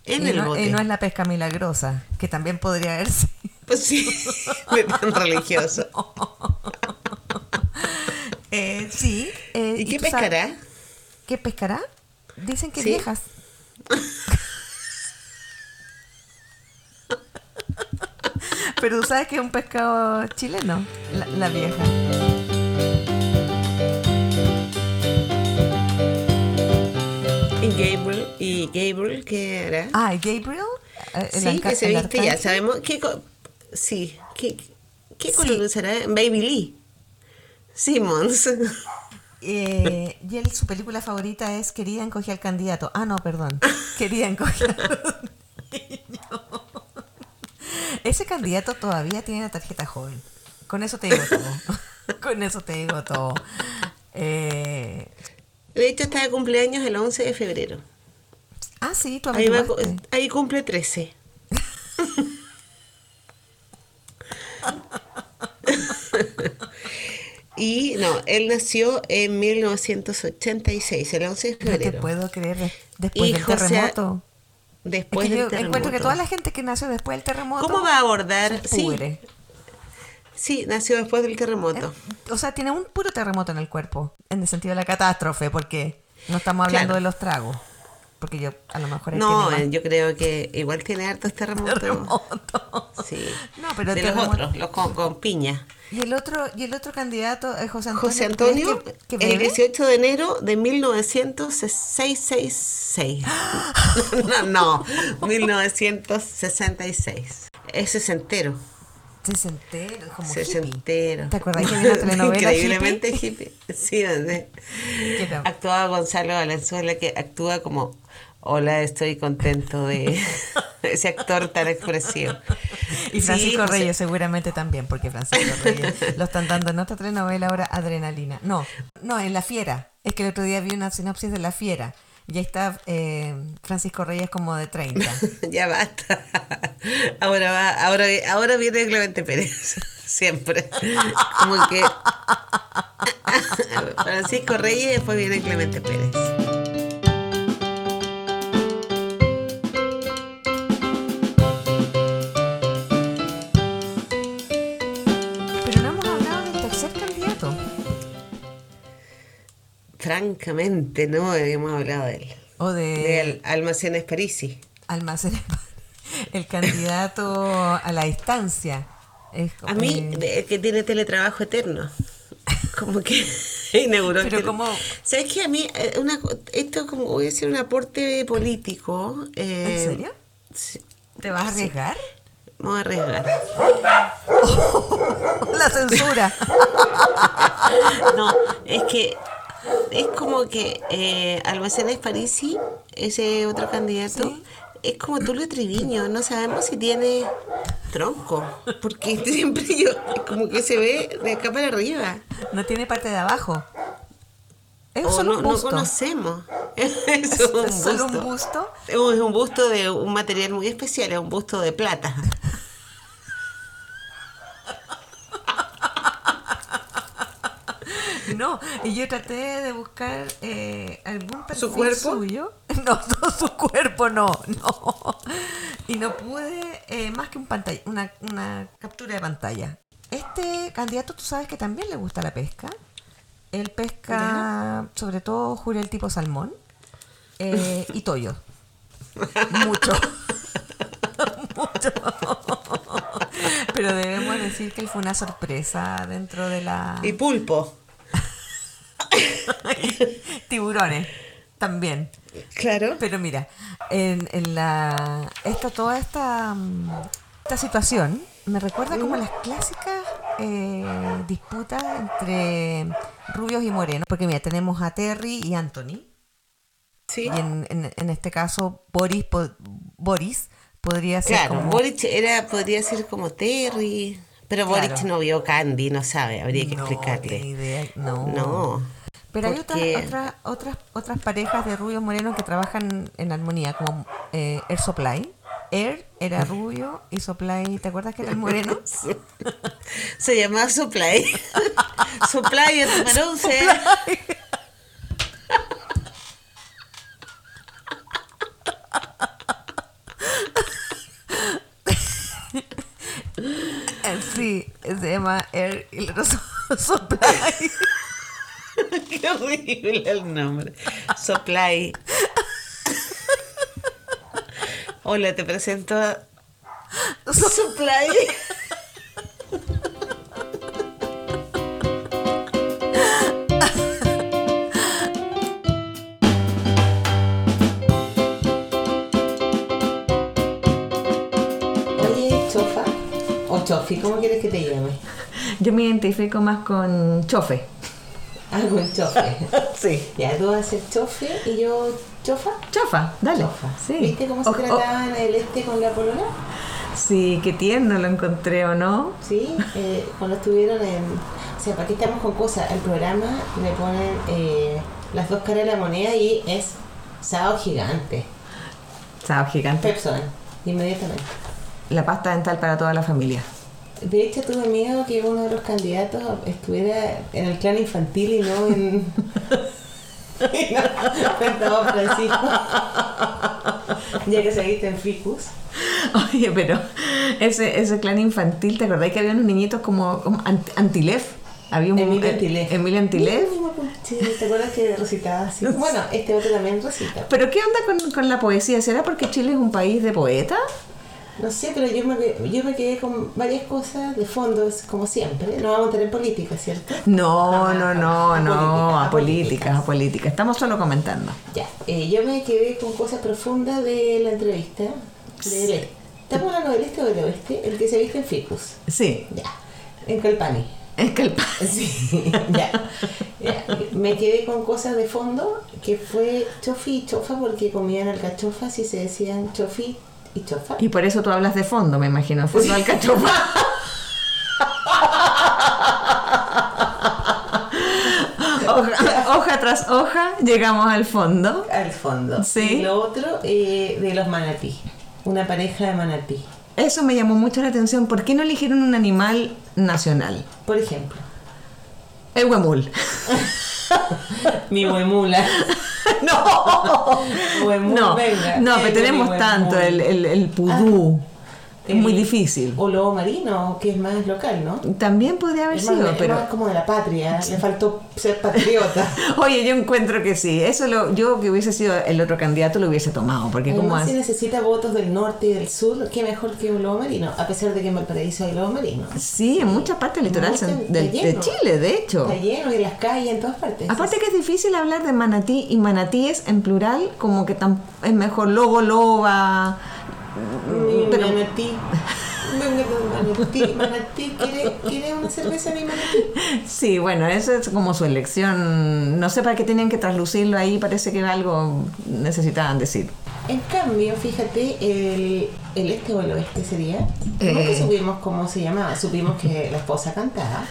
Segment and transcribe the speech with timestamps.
[0.04, 0.62] En y, el no, bote.
[0.64, 3.28] y no es la pesca milagrosa, que también podría verse.
[3.66, 4.08] Pues sí,
[4.74, 5.88] de tan religioso.
[8.50, 9.30] Eh, sí.
[9.54, 10.56] eh, ¿Y qué sabes- pescará?
[11.26, 11.80] ¿Qué pescará?
[12.36, 12.90] Dicen que Sí.
[12.90, 13.20] viejas.
[18.80, 21.84] Pero tú sabes que es un pescado chileno, la, la vieja.
[27.76, 28.26] Gabriel.
[28.38, 29.88] ¿Y Gabriel qué era?
[29.92, 30.64] Ah, ¿y Gabriel.
[31.14, 32.36] eh, sí, que se viste ya.
[32.36, 33.00] Sabemos qué.
[33.72, 34.18] Sí.
[34.34, 34.56] ¿Qué,
[35.18, 35.36] qué Sí.
[35.36, 35.92] color será?
[36.08, 36.76] Baby Lee.
[37.74, 38.48] Simmons.
[39.44, 42.90] Eh, y él, su película favorita es Querida encoger al candidato.
[42.94, 43.58] Ah, no, perdón.
[43.98, 45.30] Querida encoger al
[45.72, 46.20] niño.
[48.04, 50.20] Ese candidato todavía tiene la tarjeta joven.
[50.66, 52.18] Con eso te digo todo.
[52.20, 53.34] Con eso te digo todo.
[54.14, 55.08] Eh,
[55.74, 57.80] De hecho, está de cumpleaños el 11 de febrero.
[58.80, 59.64] ah, sí, tú Ahí, va-
[60.10, 61.14] ahí cumple 13.
[67.62, 72.00] y no, él nació en 1986, el 11 de No te febrero.
[72.00, 72.72] puedo creer.
[72.98, 74.22] Después Y del José- terremoto.
[74.84, 76.02] Es Después que yo del encuentro que terremoto.
[76.02, 77.62] toda la gente que nació después del terremoto.
[77.66, 78.60] ¿Cómo va a abordar?
[78.66, 78.88] Sí,
[80.34, 81.94] sí, nació después del terremoto.
[82.30, 85.50] O sea, tiene un puro terremoto en el cuerpo, en el sentido de la catástrofe,
[85.50, 86.94] porque no estamos hablando Claro.
[86.96, 87.56] de los tragos.
[88.18, 91.74] Porque yo, a lo mejor No, más yo creo que igual tiene hartos terremotos.
[91.80, 93.06] terremotos.
[93.06, 93.24] Sí.
[93.60, 95.66] No, pero de los terremoto- otros, los con, con piña.
[95.92, 98.10] Y el otro, y el otro candidato es José Antonio.
[98.10, 99.44] José ¿tú crees Antonio, que- que el bebe?
[99.44, 103.24] 18 de enero de 1966.
[104.26, 104.84] no, no,
[105.26, 107.48] 1966.
[107.72, 108.54] Es sesentero.
[109.22, 110.44] Sesentero, como hippie.
[110.44, 111.28] Sesentero.
[111.28, 113.52] ¿Te acordás que había una telenovela Increíblemente hippie.
[113.72, 114.50] Sí, donde
[115.44, 117.96] actuaba Gonzalo Valenzuela, que actúa como,
[118.42, 120.20] hola, estoy contento de
[120.82, 122.34] ese actor tan expresivo.
[123.12, 127.46] Y Francisco José- Reyes seguramente también, porque Francisco Reyes lo están dando en otra telenovela
[127.46, 128.38] ahora, Adrenalina.
[128.42, 128.66] No,
[129.02, 129.90] no, en La Fiera.
[130.04, 131.94] Es que el otro día vi una sinopsis de La Fiera.
[132.28, 135.10] Y ahí está eh, Francisco Reyes como de 30.
[135.50, 136.24] ya basta.
[137.20, 139.76] Ahora va, ahora, ahora viene Clemente Pérez.
[140.04, 140.68] Siempre.
[141.40, 141.82] Como que
[144.02, 146.10] Francisco Reyes después viene Clemente Pérez.
[160.02, 162.34] Francamente, no habíamos hablado de él.
[162.58, 164.60] O de, De Al- Almacenes Parisi.
[164.88, 165.40] Almacenes.
[166.32, 168.86] El candidato a la distancia.
[169.32, 171.88] Es A mí, eh, que tiene teletrabajo eterno.
[172.78, 173.24] Como que
[173.74, 174.22] inauguró.
[174.24, 174.66] Pero tele- como-
[175.04, 175.44] ¿Sabes qué?
[175.44, 176.18] A mí, eh, una,
[176.52, 179.24] esto como voy a decir un aporte político.
[179.36, 180.12] eh, ¿En serio?
[180.52, 180.80] sí,
[181.20, 181.96] ¿Te vas a arriesgar?
[182.58, 183.24] me voy a arriesgar.
[185.56, 186.34] La censura.
[188.16, 188.32] No,
[188.66, 189.16] es que
[189.90, 192.56] es como que eh, Almacenes Parisi,
[192.94, 194.42] ese otro candidato, Sí.
[194.82, 197.24] es como Tulio Triviño, no sabemos si tiene
[197.92, 198.44] tronco,
[198.80, 199.90] porque siempre yo,
[200.26, 202.18] como que se ve de acá para arriba.
[202.52, 203.62] No tiene parte de abajo.
[204.94, 205.70] Es solo no, un no busto.
[205.70, 206.42] conocemos.
[206.76, 208.22] Es, Es un solo un busto.
[208.22, 208.70] busto.
[208.88, 212.14] Es un busto de un material muy especial, es un busto de plata.
[218.36, 222.12] No, y yo traté de buscar eh, algún perfil ¿Su cuerpo?
[222.12, 222.52] suyo.
[222.84, 225.18] No, no, su cuerpo no, no.
[225.88, 229.78] Y no pude eh, más que un pantalla, una, una captura de pantalla.
[230.10, 232.68] Este candidato, tú sabes que también le gusta la pesca.
[233.50, 236.52] Él pesca, sobre todo, jura el tipo salmón
[237.38, 238.34] eh, y toyo.
[239.66, 239.92] Mucho.
[241.56, 241.92] Mucho.
[243.74, 246.98] Pero debemos decir que él fue una sorpresa dentro de la...
[247.02, 247.74] Y pulpo.
[250.48, 251.06] Tiburones
[251.58, 252.10] también.
[252.54, 252.96] Claro.
[252.98, 253.48] Pero mira,
[253.90, 256.90] en, en la esta, toda esta, mm,
[257.44, 260.02] esta situación me recuerda como las clásicas
[260.38, 260.84] eh,
[261.28, 262.86] disputas entre
[263.34, 264.04] rubios y morenos.
[264.08, 266.00] Porque mira, tenemos a Terry y Anthony.
[267.08, 267.24] Sí.
[267.24, 269.50] Y en, en, en este caso, Boris, po-
[269.98, 270.48] Boris
[270.80, 271.70] podría ser Claro, como...
[271.70, 274.88] Boric era, podría ser como Terry, pero Claro.
[274.88, 277.38] Boric no vio Candy, no sabe, habría que No, explicarle.
[277.38, 278.26] idea, No.
[278.26, 278.82] No.
[279.32, 283.72] Pero hay otras, porque- otras, otras, otras parejas de rubios morenos que trabajan en armonía,
[283.72, 285.32] como eh, Air Supply.
[285.70, 288.78] Air era rubio y Supply, ¿te acuerdas que era el moreno?
[290.18, 291.24] Se llamaba Supply.
[292.30, 293.66] Supply el número 11.
[304.04, 306.24] Eh, Sí, se llama Air y el otro
[306.78, 307.70] Supply.
[309.10, 310.72] Qué horrible el nombre.
[311.16, 311.92] Soplay.
[315.04, 316.18] Hola, te presento a
[332.00, 332.84] Oye, Chofa.
[333.48, 334.90] O Chofi, ¿cómo quieres que te llame?
[335.60, 337.64] Yo me identifico más con Chofe.
[338.60, 339.36] Con Chofe.
[339.76, 340.08] Sí.
[340.16, 341.88] Ya, tú vas a Chofe y yo
[342.22, 342.50] Chofa.
[342.70, 343.40] Chofa, dale.
[343.42, 343.68] Chofa.
[343.84, 343.94] Sí.
[343.98, 346.22] ¿Viste cómo se O- o- trataban el este con la polola?
[346.94, 349.12] sí, qué tierno lo encontré, ¿o no?
[349.26, 351.02] Sí, eh, cuando estuvieron en...
[351.58, 352.70] O sea, ¿para qué estamos con cosas?
[352.70, 353.24] El programa
[353.62, 354.80] le ponen eh,
[355.14, 356.72] las dos caras de la moneda y es
[357.22, 358.24] Sao Gigante.
[359.26, 359.88] Sábado gigante.
[359.88, 360.24] Pepsodent,
[360.66, 361.22] inmediatamente.
[361.90, 363.40] La pasta dental para toda la familia.
[364.04, 368.40] De hecho, tuve miedo que uno de los candidatos estuviera en el clan infantil y
[368.40, 369.04] no en...
[370.52, 372.48] y no Francisco.
[374.26, 375.44] ya que seguiste en Ficus.
[376.34, 376.78] Oye, pero
[377.40, 381.24] ese, ese clan infantil, ¿te acordás que había unos niñitos como, como Ant- Antilef?
[381.70, 382.72] Había un Emilio eh, Antilef.
[382.72, 383.48] Emilio Antilef.
[384.02, 385.64] Sí, ¿te acuerdas que recitaba así?
[385.78, 387.26] Bueno, este otro también recita.
[387.30, 388.82] ¿Pero qué onda con, con la poesía?
[388.82, 390.58] ¿Será porque Chile es un país de poetas?
[391.40, 392.16] No sé, pero yo me,
[392.50, 395.56] yo me quedé con varias cosas de fondo, como siempre.
[395.62, 396.94] No vamos a tener política, ¿cierto?
[397.06, 400.26] No, Ah, no, no, a no, políticas, a a políticas, a políticas.
[400.28, 401.32] Estamos solo comentando.
[401.54, 404.84] Ya, eh, yo me quedé con cosas profundas de la entrevista.
[405.44, 407.62] ¿Estamos hablando del este o del oeste?
[407.64, 408.74] El que se viste en Ficus.
[408.86, 409.44] Sí, Ya,
[410.06, 410.64] en Calpani.
[410.96, 412.90] el pa- Sí, ya.
[413.40, 418.78] Ya, Me quedé con cosas de fondo que fue chofi y chofa porque comían alcachofas
[418.78, 419.96] y se decían chofi
[420.78, 423.30] y por eso tú hablas de fondo, me imagino, fondo alcachofa.
[428.68, 431.66] hoja, hoja tras hoja, llegamos al fondo.
[431.70, 432.42] Al fondo.
[432.44, 432.78] Sí.
[432.78, 434.78] Y lo otro eh, de los manatí.
[435.24, 436.42] Una pareja de manatí.
[436.76, 438.06] Eso me llamó mucho la atención.
[438.06, 440.44] ¿Por qué no eligieron un animal nacional?
[440.64, 441.20] Por ejemplo,
[442.34, 442.90] El huemul.
[444.70, 445.44] mi huemula.
[446.22, 447.20] no,
[447.64, 448.56] Huemul, no, venga.
[448.60, 451.20] no, pero tenemos tanto el, el, el pudú.
[451.88, 452.74] Es muy El- difícil.
[452.76, 454.76] O lobo marino, que es más local, ¿no?
[454.98, 456.34] También podría haber Es más, sido, es pero...
[456.34, 457.40] más como de la patria.
[457.48, 459.06] Le faltó ser patriota.
[459.38, 460.62] Oye, yo encuentro que sí.
[460.62, 463.50] Eso lo, yo que hubiese sido el otro candidato lo hubiese tomado.
[463.50, 467.00] Porque como si necesita votos del norte y del sur, qué mejor que un lobo
[467.00, 467.30] marino.
[467.36, 469.04] A pesar de que en Valparaíso hay lobo marino.
[469.18, 470.54] Sí, en muchas partes del litoral
[470.88, 471.38] de.
[471.40, 472.28] Chile, de hecho.
[472.30, 473.90] Está lleno y en las calles, en todas partes.
[473.90, 478.12] Aparte que es difícil hablar de manatí y manatíes en plural, como que tam- es
[478.12, 479.78] mejor lobo, loba.
[480.36, 481.72] Mi pero- manatí.
[482.58, 483.74] Manatí.
[483.74, 486.62] Manatí, ¿quiere, ¿quiere una cerveza mi manatí?
[486.66, 489.18] Sí, bueno, eso es como su elección.
[489.18, 493.08] No sé para qué tenían que traslucirlo ahí, parece que algo necesitaban decir.
[493.48, 497.06] En cambio, fíjate, el, el este o el oeste sería.
[497.40, 497.52] Eh.
[497.52, 498.94] Nunca supimos cómo se llamaba.
[498.96, 500.64] Supimos que la esposa cantaba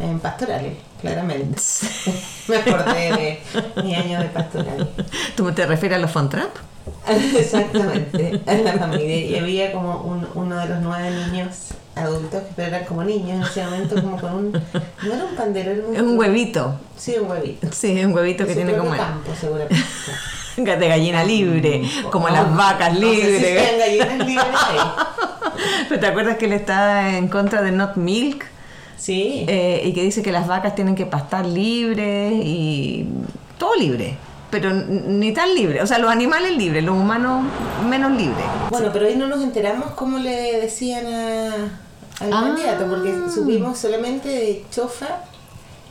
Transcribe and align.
en 0.00 0.18
pastorales, 0.18 0.74
claramente. 1.00 1.60
Me 2.48 2.56
acordé 2.56 3.40
de 3.74 3.82
mi 3.82 3.94
año 3.94 4.20
de 4.20 4.26
pastorales. 4.26 4.86
¿Tú 5.36 5.52
te 5.52 5.66
refieres 5.66 5.98
a 5.98 6.00
los 6.00 6.10
Fontrap? 6.10 6.50
Exactamente, 7.38 8.40
en 8.46 8.64
la 8.64 8.72
familia. 8.74 9.16
Y 9.20 9.36
había 9.36 9.72
como 9.72 10.02
un- 10.02 10.26
uno 10.34 10.56
de 10.58 10.68
los 10.68 10.80
nueve 10.80 11.10
niños 11.10 11.68
adultos, 11.94 12.42
pero 12.54 12.68
eran 12.68 12.84
como 12.84 13.04
niños 13.04 13.30
en 13.30 13.42
ese 13.42 13.64
momento, 13.64 13.94
como 14.02 14.20
con 14.20 14.34
un. 14.34 14.52
No 14.52 15.12
era 15.14 15.24
un 15.24 15.36
pandero, 15.36 15.70
era 15.92 16.02
un. 16.02 16.18
Huevito. 16.18 16.78
Sí, 16.96 17.16
un 17.20 17.30
huevito. 17.30 17.68
Sí, 17.72 18.04
un 18.04 18.12
huevito 18.14 18.46
que 18.46 18.54
tiene 18.54 18.76
como 18.76 18.90
campo, 18.90 19.32
seguramente. 19.38 19.76
de 20.56 20.88
gallina 20.88 21.22
libre, 21.22 21.82
como 22.10 22.28
las 22.30 22.54
vacas 22.56 22.94
no 22.94 23.00
sé 23.10 23.14
si 23.16 23.22
libres. 23.22 23.40
sean 23.42 23.78
gallinas 23.78 24.26
libres 24.26 24.46
ahí. 24.68 24.78
¿Pero 25.88 26.00
te 26.00 26.06
acuerdas 26.06 26.36
que 26.38 26.46
él 26.46 26.52
está 26.54 27.16
en 27.18 27.28
contra 27.28 27.60
de 27.62 27.72
Not 27.72 27.96
Milk? 27.96 28.44
Sí. 28.96 29.44
Eh, 29.48 29.82
y 29.84 29.92
que 29.92 30.02
dice 30.02 30.22
que 30.22 30.32
las 30.32 30.46
vacas 30.46 30.74
tienen 30.74 30.94
que 30.94 31.04
pastar 31.04 31.44
libres 31.44 32.32
y 32.32 33.06
todo 33.58 33.74
libre, 33.76 34.16
pero 34.60 34.72
ni 34.72 35.32
tan 35.32 35.54
libre. 35.54 35.82
O 35.82 35.86
sea, 35.86 35.98
los 35.98 36.10
animales 36.10 36.56
libres, 36.56 36.82
los 36.84 36.96
humanos 36.96 37.44
menos 37.88 38.12
libres. 38.12 38.44
Bueno, 38.70 38.90
pero 38.92 39.06
ahí 39.06 39.16
no 39.16 39.26
nos 39.26 39.42
enteramos 39.42 39.90
cómo 39.92 40.18
le 40.18 40.60
decían 40.60 41.06
a, 41.06 41.54
al 42.20 42.32
Ah. 42.32 42.40
candidato, 42.46 42.86
porque 42.88 43.14
supimos 43.32 43.78
solamente 43.78 44.28
de 44.28 44.64
chofa 44.70 45.08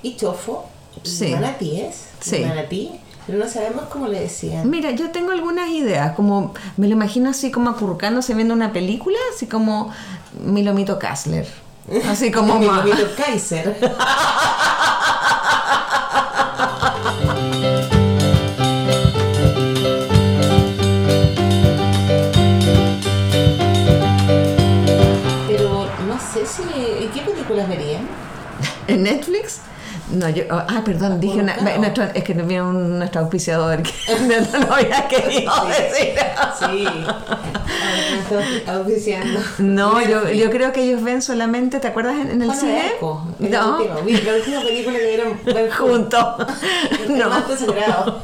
y 0.02 0.16
chofo, 0.16 0.66
Sí. 1.04 1.30
manatíes, 1.34 2.06
Sí. 2.20 2.40
manatí, 2.46 2.92
pero 3.28 3.38
no 3.38 3.48
sabemos 3.48 3.84
cómo 3.92 4.08
le 4.08 4.20
decían. 4.22 4.70
Mira, 4.70 4.92
yo 4.92 5.12
tengo 5.12 5.32
algunas 5.32 5.70
ideas, 5.70 6.16
como 6.16 6.54
me 6.78 6.88
lo 6.88 6.94
imagino 6.94 7.30
así 7.30 7.52
como 7.52 7.70
acurrucándose 7.70 8.34
viendo 8.34 8.54
una 8.54 8.72
película, 8.74 9.18
así 9.36 9.46
como 9.48 9.92
Milomito 10.44 10.98
Kassler. 11.00 11.48
Así 12.10 12.32
como 12.32 12.58
Mi 12.58 12.66
ma- 12.66 12.82
amiguito 12.82 13.08
Kaiser. 13.16 13.78
películas 27.56 27.70
verían? 27.70 28.08
en 28.88 29.04
Netflix. 29.04 29.60
No, 30.12 30.30
yo, 30.30 30.44
oh, 30.52 30.56
ah, 30.56 30.82
perdón, 30.86 31.20
dije 31.20 31.40
una, 31.40 31.56
nuestro- 31.80 32.04
es 32.14 32.24
que 32.24 32.34
vino 32.36 32.70
un, 32.70 33.00
nuestro 33.00 33.22
auspiciador 33.22 33.82
que 33.82 33.92
no, 34.22 34.60
no 34.60 34.66
lo 34.68 34.74
había 34.76 35.08
querido 35.08 35.52
decir. 35.66 36.14
Sí. 36.60 36.86
Me 38.12 38.20
estoy 38.40 38.64
auspiciando. 38.68 39.40
No, 39.58 40.00
yo, 40.02 40.30
yo 40.30 40.52
creo 40.52 40.72
que 40.72 40.84
ellos 40.84 41.02
ven 41.04 41.22
solamente, 41.24 41.80
¿te 41.80 41.88
acuerdas 41.88 42.16
en, 42.18 42.30
en 42.32 42.42
el 42.44 42.54
cine? 42.54 42.94
es 43.40 43.50
la 43.50 43.62
No, 43.62 43.78
última, 43.78 43.96
la 43.96 44.34
última 44.36 44.62
película 44.62 45.00
que 45.00 45.08
vieron 45.08 45.40
juntos. 45.72 46.26
No. 47.10 47.30
sagrado. 47.58 48.22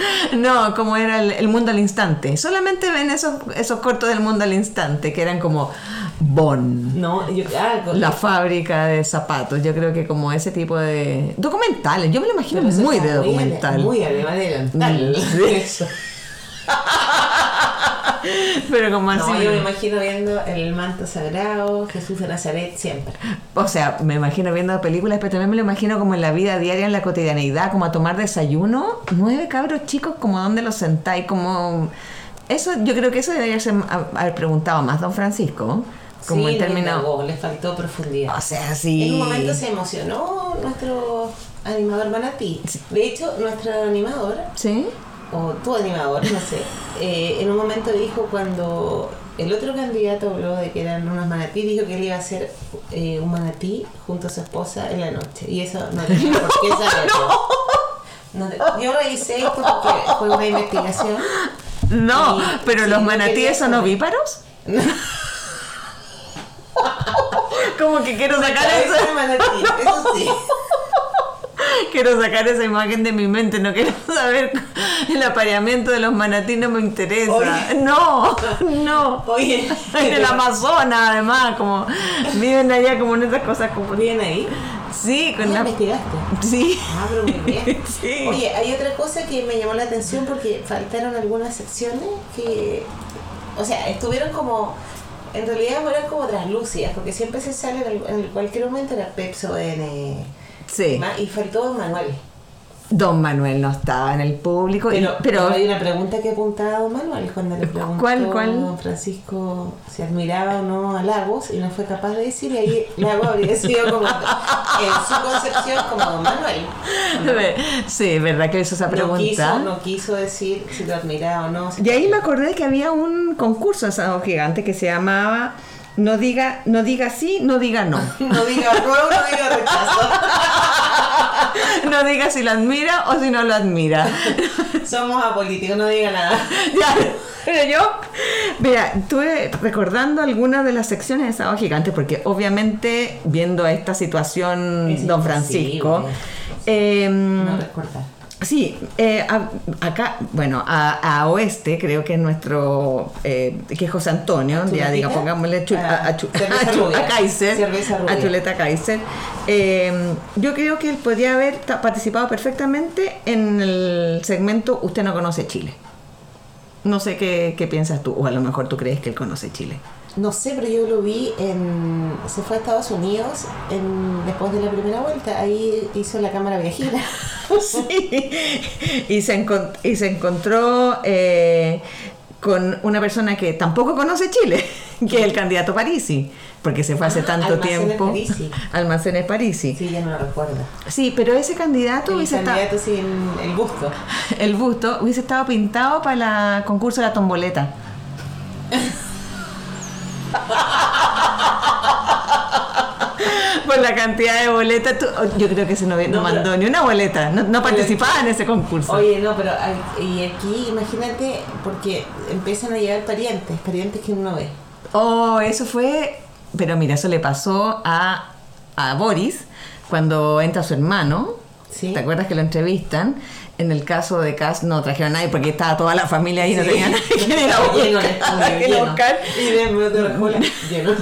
No, 0.36 0.74
como 0.74 0.96
era 0.96 1.20
el, 1.22 1.32
el 1.32 1.48
mundo 1.48 1.70
al 1.70 1.78
instante. 1.78 2.36
Solamente 2.36 2.90
ven 2.90 3.10
esos, 3.10 3.34
esos 3.56 3.80
cortos 3.80 4.08
del 4.08 4.20
mundo 4.20 4.44
al 4.44 4.52
instante, 4.52 5.12
que 5.12 5.22
eran 5.22 5.38
como 5.38 5.70
Bon, 6.22 7.00
No, 7.00 7.30
yo, 7.30 7.44
ah, 7.58 7.80
con- 7.84 7.98
la 7.98 8.12
fábrica 8.12 8.86
de 8.86 9.02
zapatos. 9.04 9.62
Yo 9.62 9.72
creo 9.74 9.92
que 9.92 10.06
como 10.06 10.30
ese 10.32 10.50
tipo 10.50 10.76
de 10.76 11.34
documentales. 11.38 12.12
Yo 12.12 12.20
me 12.20 12.26
lo 12.26 12.34
imagino 12.34 12.60
muy 12.62 13.00
de 13.00 13.14
documental. 13.14 13.82
Muy 13.82 14.04
alemán 14.04 14.34
adelantal. 14.34 15.16
Mm, 15.16 15.20
sí. 15.66 15.84
Pero 18.70 18.92
como 18.92 19.10
así. 19.10 19.30
No, 19.30 19.42
yo 19.42 19.50
me 19.50 19.58
imagino 19.58 20.00
viendo 20.00 20.40
El 20.46 20.74
manto 20.74 21.06
sagrado, 21.06 21.86
Jesús 21.86 22.18
de 22.20 22.28
Nazaret, 22.28 22.76
siempre. 22.76 23.14
O 23.54 23.66
sea, 23.68 23.98
me 24.02 24.14
imagino 24.14 24.52
viendo 24.52 24.80
películas, 24.80 25.18
pero 25.18 25.30
también 25.32 25.50
me 25.50 25.56
lo 25.56 25.62
imagino 25.62 25.98
como 25.98 26.14
en 26.14 26.20
la 26.20 26.32
vida 26.32 26.58
diaria, 26.58 26.86
en 26.86 26.92
la 26.92 27.02
cotidianeidad, 27.02 27.70
como 27.70 27.84
a 27.84 27.92
tomar 27.92 28.16
desayuno. 28.16 28.98
Nueve 29.12 29.48
cabros 29.48 29.86
chicos, 29.86 30.14
como 30.18 30.38
dónde 30.40 30.62
los 30.62 30.74
sentáis, 30.76 31.26
como... 31.26 31.90
Eso, 32.48 32.72
yo 32.82 32.94
creo 32.94 33.10
que 33.10 33.20
eso 33.20 33.32
debería 33.32 33.60
ser, 33.60 33.74
haber 34.14 34.34
preguntado 34.34 34.82
más 34.82 35.00
don 35.00 35.12
Francisco. 35.12 35.84
como 36.26 36.48
Sí, 36.48 36.54
en 36.54 36.58
no 36.60 36.64
términos... 36.66 36.96
indagó, 36.96 37.22
le 37.22 37.36
faltó 37.36 37.76
profundidad. 37.76 38.36
O 38.36 38.40
sea, 38.40 38.74
sí. 38.74 39.04
En 39.04 39.12
un 39.14 39.18
momento 39.20 39.54
se 39.54 39.68
emocionó 39.68 40.56
nuestro 40.60 41.30
animador 41.64 42.10
Manatí. 42.10 42.60
De 42.90 43.06
hecho, 43.06 43.34
nuestro 43.38 43.70
animador, 43.84 44.36
¿Sí? 44.54 44.86
o 45.32 45.52
tu 45.62 45.76
animador, 45.76 46.22
no 46.24 46.40
sé, 46.40 46.62
eh, 47.00 47.38
en 47.40 47.50
un 47.50 47.56
momento 47.56 47.90
dijo 47.92 48.28
cuando 48.30 49.10
el 49.38 49.52
otro 49.52 49.74
candidato 49.74 50.30
habló 50.30 50.54
de 50.56 50.70
que 50.70 50.82
eran 50.82 51.08
unos 51.08 51.26
manatí, 51.26 51.62
dijo 51.62 51.86
que 51.86 51.96
él 51.96 52.04
iba 52.04 52.16
a 52.16 52.22
ser 52.22 52.52
eh, 52.90 53.18
un 53.20 53.30
manatí 53.30 53.86
junto 54.06 54.26
a 54.26 54.30
su 54.30 54.40
esposa 54.42 54.90
en 54.90 55.00
la 55.00 55.10
noche. 55.10 55.46
Y 55.48 55.62
eso 55.62 55.78
no 55.92 56.02
tenía 56.04 56.32
por 56.40 56.50
qué 56.60 56.68
saberlo. 56.68 57.48
No 58.32 58.48
yo 58.80 58.92
revisé 58.92 59.38
esto 59.38 59.54
porque 59.54 59.98
fue 60.18 60.28
una 60.30 60.46
investigación. 60.46 61.16
No, 61.88 62.38
pero 62.64 62.86
los 62.86 63.00
no 63.00 63.06
manatíes 63.06 63.58
son 63.58 63.74
ovíparos. 63.74 64.42
Como 67.78 68.02
que 68.04 68.16
quiero 68.16 68.40
sacar 68.40 68.70
de 68.70 69.12
manatí, 69.14 69.64
eso 69.80 70.04
sí. 70.14 70.28
Quiero 71.90 72.20
sacar 72.20 72.46
esa 72.48 72.64
imagen 72.64 73.02
de 73.02 73.12
mi 73.12 73.26
mente, 73.28 73.58
no 73.58 73.72
quiero 73.72 73.92
saber 74.06 74.52
el 75.08 75.22
apareamiento 75.22 75.90
de 75.90 76.00
los 76.00 76.12
manatí, 76.12 76.56
no 76.56 76.68
me 76.70 76.80
interesa. 76.80 77.32
Oye. 77.32 77.74
No, 77.82 78.36
no. 78.84 79.24
Oye, 79.26 79.68
En 79.98 80.14
el 80.14 80.24
Amazonas, 80.24 81.10
además, 81.10 81.56
como 81.56 81.86
viven 82.34 82.70
allá 82.72 82.98
como 82.98 83.14
en 83.16 83.24
esas 83.24 83.42
cosas 83.42 83.70
como 83.72 83.94
¿Bien 83.94 84.20
ahí? 84.20 84.46
Sí, 84.92 85.34
con 85.36 85.46
¿Ya 85.46 85.52
la 85.62 85.70
investigaste? 85.70 86.16
Sí. 86.46 86.78
Ah, 86.96 87.06
pero 87.08 87.22
muy 87.22 87.32
bien. 87.52 87.82
Sí. 88.00 88.26
Oye, 88.28 88.50
hay 88.54 88.72
otra 88.74 88.94
cosa 88.94 89.26
que 89.26 89.42
me 89.44 89.58
llamó 89.58 89.74
la 89.74 89.84
atención 89.84 90.24
porque 90.26 90.62
faltaron 90.66 91.14
algunas 91.16 91.54
secciones 91.54 92.08
que, 92.34 92.82
o 93.58 93.64
sea, 93.64 93.88
estuvieron 93.88 94.30
como, 94.32 94.74
en 95.32 95.46
realidad 95.46 95.86
eran 95.88 96.08
como 96.08 96.26
translúcidas, 96.26 96.92
porque 96.94 97.12
siempre 97.12 97.40
se 97.40 97.52
sale 97.52 97.78
en, 97.86 97.92
el- 97.92 98.06
en 98.08 98.22
cualquier 98.32 98.66
momento 98.66 98.94
era 98.94 99.06
Pepso 99.14 99.56
en 99.56 100.24
Sí. 100.70 101.00
y 101.18 101.26
faltó 101.26 101.64
Don 101.66 101.78
Manuel. 101.78 102.06
Don 102.92 103.22
Manuel 103.22 103.60
no 103.60 103.70
estaba 103.70 104.14
en 104.14 104.20
el 104.20 104.34
público, 104.34 104.90
y- 104.92 104.96
Pero, 104.96 105.16
pero, 105.22 105.48
hay 105.48 105.64
una 105.64 105.78
pregunta 105.78 106.20
que 106.20 106.30
apuntaba 106.30 106.76
a 106.76 106.80
Don 106.80 106.92
Manuel 106.92 107.30
cuando 107.32 107.56
le 107.56 107.68
preguntó 107.68 108.00
¿Cuál, 108.00 108.26
cuál? 108.26 108.48
a 108.50 108.52
Don 108.52 108.78
Francisco 108.78 109.74
si 109.88 110.02
admiraba 110.02 110.56
o 110.56 110.62
no 110.62 110.98
a 110.98 111.02
Lagos 111.04 111.52
y 111.52 111.58
no 111.58 111.70
fue 111.70 111.84
capaz 111.84 112.08
de 112.16 112.24
decir 112.24 112.50
y 112.50 112.58
ahí 112.58 112.86
Lagos 112.96 113.28
habría 113.28 113.54
sido 113.54 113.84
como 113.94 114.08
en 114.08 114.92
su 115.06 115.22
concepción 115.22 115.84
como 115.88 116.04
Don 116.04 116.22
Manuel. 116.24 116.62
sí, 117.86 118.10
es 118.10 118.22
verdad 118.22 118.50
que 118.50 118.58
hizo 118.58 118.74
esa 118.74 118.86
No 118.86 118.90
pregunta. 118.90 119.18
quiso, 119.22 119.58
no 119.60 119.78
quiso 119.80 120.14
decir 120.16 120.66
si 120.72 120.84
lo 120.84 120.96
admiraba 120.96 121.46
o 121.46 121.50
no. 121.50 121.70
si- 121.70 121.82
Y 121.84 121.90
ahí 121.90 122.08
me 122.08 122.16
acordé 122.16 122.54
que 122.56 122.64
había 122.64 122.90
un 122.90 123.36
concurso 123.36 123.86
en 123.86 123.92
Sábado 123.92 124.20
Gigante 124.22 124.64
que 124.64 124.74
se 124.74 124.86
llamaba 124.86 125.54
No 126.00 126.16
diga, 126.16 126.62
no 126.64 126.82
diga 126.82 127.10
sí, 127.10 127.40
no 127.42 127.58
diga 127.58 127.84
no. 127.84 127.98
No 128.20 128.44
diga 128.46 128.72
no, 128.72 128.88
no 128.88 129.18
diga 129.30 129.48
rechazo. 129.50 130.00
No 131.90 132.04
diga 132.04 132.30
si 132.30 132.42
lo 132.42 132.52
admira 132.52 133.04
o 133.08 133.20
si 133.20 133.30
no 133.30 133.42
lo 133.42 133.54
admira. 133.54 134.08
Somos 134.86 135.22
apolíticos, 135.22 135.76
no 135.76 135.86
diga 135.86 136.10
nada. 136.10 136.38
ya, 136.78 136.94
pero 137.44 137.70
yo, 137.70 137.92
mira, 138.60 138.92
estuve 138.96 139.50
recordando 139.60 140.22
algunas 140.22 140.64
de 140.64 140.72
las 140.72 140.86
secciones 140.86 141.26
de 141.26 141.32
Sábado 141.32 141.58
Gigante 141.58 141.92
porque 141.92 142.22
obviamente 142.24 143.20
viendo 143.24 143.66
esta 143.66 143.92
situación, 143.94 144.90
Es 144.90 145.06
don. 145.06 145.22
Francisco, 145.22 146.08
em, 146.66 147.44
No 147.44 147.56
recordar. 147.58 148.19
Sí, 148.42 148.78
eh, 148.96 149.20
a- 149.28 149.50
acá, 149.86 150.16
bueno, 150.32 150.62
a, 150.66 151.20
a 151.20 151.28
oeste 151.28 151.78
creo 151.78 152.04
que 152.04 152.14
es 152.14 152.18
nuestro, 152.18 153.12
eh, 153.22 153.60
que 153.76 153.84
es 153.84 153.90
José 153.90 154.08
Antonio, 154.10 154.64
ya 154.72 154.90
diga, 154.90 155.08
pongámosle 155.10 155.64
a, 155.76 156.06
a 156.06 156.16
Kaiser, 157.06 157.56
a 158.08 158.18
Chuleta 158.22 158.56
Kaiser. 158.56 158.98
Eh, 159.46 160.14
yo 160.36 160.54
creo 160.54 160.78
que 160.78 160.88
él 160.88 160.96
podría 160.96 161.34
haber 161.34 161.58
participado 161.82 162.28
perfectamente 162.28 163.12
en 163.26 163.60
el 163.60 164.20
segmento 164.24 164.80
Usted 164.82 165.02
no 165.02 165.12
conoce 165.12 165.46
Chile. 165.46 165.74
No 166.84 166.98
sé 166.98 167.18
qué, 167.18 167.54
qué 167.58 167.66
piensas 167.66 168.02
tú, 168.02 168.14
o 168.14 168.26
a 168.26 168.30
lo 168.30 168.40
mejor 168.40 168.68
tú 168.68 168.78
crees 168.78 169.00
que 169.00 169.10
él 169.10 169.14
conoce 169.14 169.52
Chile. 169.52 169.76
No 170.16 170.32
sé, 170.32 170.52
pero 170.56 170.68
yo 170.68 170.86
lo 170.88 171.02
vi 171.02 171.32
en. 171.38 172.12
Se 172.26 172.42
fue 172.42 172.56
a 172.56 172.58
Estados 172.60 172.90
Unidos 172.90 173.44
en, 173.70 174.26
después 174.26 174.52
de 174.52 174.60
la 174.60 174.70
primera 174.70 175.00
vuelta. 175.00 175.38
Ahí 175.40 175.88
hizo 175.94 176.20
la 176.20 176.30
cámara 176.32 176.58
viajera. 176.58 176.98
Sí. 177.60 178.30
Y 179.08 179.22
se, 179.22 179.44
encon- 179.44 179.72
y 179.82 179.96
se 179.96 180.08
encontró 180.08 180.98
eh, 181.02 181.80
con 182.40 182.78
una 182.84 183.00
persona 183.00 183.36
que 183.36 183.52
tampoco 183.54 183.94
conoce 183.96 184.30
Chile, 184.30 184.64
que 185.08 185.18
es 185.18 185.24
el 185.24 185.32
candidato 185.32 185.74
Parisi, 185.74 186.30
porque 186.62 186.84
se 186.84 186.94
fue 186.96 187.08
hace 187.08 187.20
Ah, 187.20 187.24
tanto 187.26 187.46
Almacenes 187.54 187.86
tiempo. 187.86 188.06
Parisi. 188.06 188.50
Almacenes 188.72 189.24
Parisi. 189.26 189.74
Sí, 189.74 189.88
ya 189.90 190.00
no 190.00 190.10
lo 190.12 190.18
recuerdo. 190.18 190.54
Sí, 190.86 191.12
pero 191.16 191.34
ese 191.34 191.54
candidato 191.54 192.12
El 192.12 192.18
hubiese 192.18 192.36
estado, 192.38 192.56
candidato 192.58 192.84
sin 192.84 193.06
el 193.42 193.56
gusto. 193.56 193.90
el 194.38 194.54
busto 194.54 194.98
hubiese 195.00 195.20
estado 195.20 195.46
pintado 195.46 196.02
para 196.02 196.58
el 196.58 196.64
concurso 196.64 197.00
de 197.00 197.08
la 197.08 197.12
tomboleta. 197.12 197.74
Por 203.66 203.78
la 203.78 203.94
cantidad 203.94 204.40
de 204.40 204.48
boletas, 204.48 204.98
tú- 204.98 205.06
yo 205.36 205.48
creo 205.48 205.66
que 205.66 205.76
se 205.76 205.86
no, 205.86 205.94
no 205.96 206.02
No, 206.02 206.08
pero- 206.08 206.22
mandó 206.22 206.56
ni 206.56 206.66
una 206.66 206.82
boleta, 206.82 207.30
no, 207.30 207.44
no 207.44 207.62
participaba 207.62 208.20
en 208.20 208.28
ese 208.28 208.44
concurso. 208.44 208.92
Oye, 208.92 209.20
no, 209.20 209.36
pero 209.36 209.52
y 210.00 210.24
aquí 210.24 210.66
imagínate, 210.70 211.40
porque 211.62 212.04
empiezan 212.30 212.72
a 212.72 212.78
llegar 212.78 213.04
parientes, 213.04 213.58
parientes 213.60 214.00
que 214.02 214.12
uno 214.12 214.34
ve. 214.34 214.48
Oh, 214.92 215.40
eso 215.40 215.64
fue. 215.66 216.20
Pero 216.56 216.76
mira, 216.76 216.94
eso 216.94 217.06
le 217.06 217.20
pasó 217.20 217.80
a, 217.84 218.32
a 218.74 218.94
Boris 218.94 219.44
cuando 219.88 220.40
entra 220.40 220.64
su 220.64 220.74
hermano. 220.74 221.34
Sí. 221.70 221.92
¿Te 221.92 222.00
acuerdas 222.00 222.26
que 222.26 222.34
lo 222.34 222.40
entrevistan? 222.40 223.14
En 223.60 223.70
el 223.72 223.84
caso 223.84 224.20
de 224.20 224.34
Cass 224.34 224.62
no 224.62 224.82
trajeron 224.82 225.12
a 225.14 225.18
nadie 225.18 225.28
porque 225.28 225.50
estaba 225.50 225.76
toda 225.76 225.94
la 225.94 226.06
familia 226.06 226.44
ahí, 226.44 226.54
no 226.54 226.62
Sí. 226.64 226.70
tenía 226.70 226.88
nadie 226.88 227.02
que 227.10 227.34
ir 227.34 227.52
a 227.52 227.58
Lleno 227.66 228.00
el 228.00 228.06
buscar, 228.06 228.10
estudio, 228.10 228.58
que 228.58 228.58
ir 228.58 228.64
a 228.64 228.68
lleno. 228.78 228.86
buscar. 228.86 229.20
Y 229.38 229.44
de 229.50 229.60
lleno. 230.70 230.92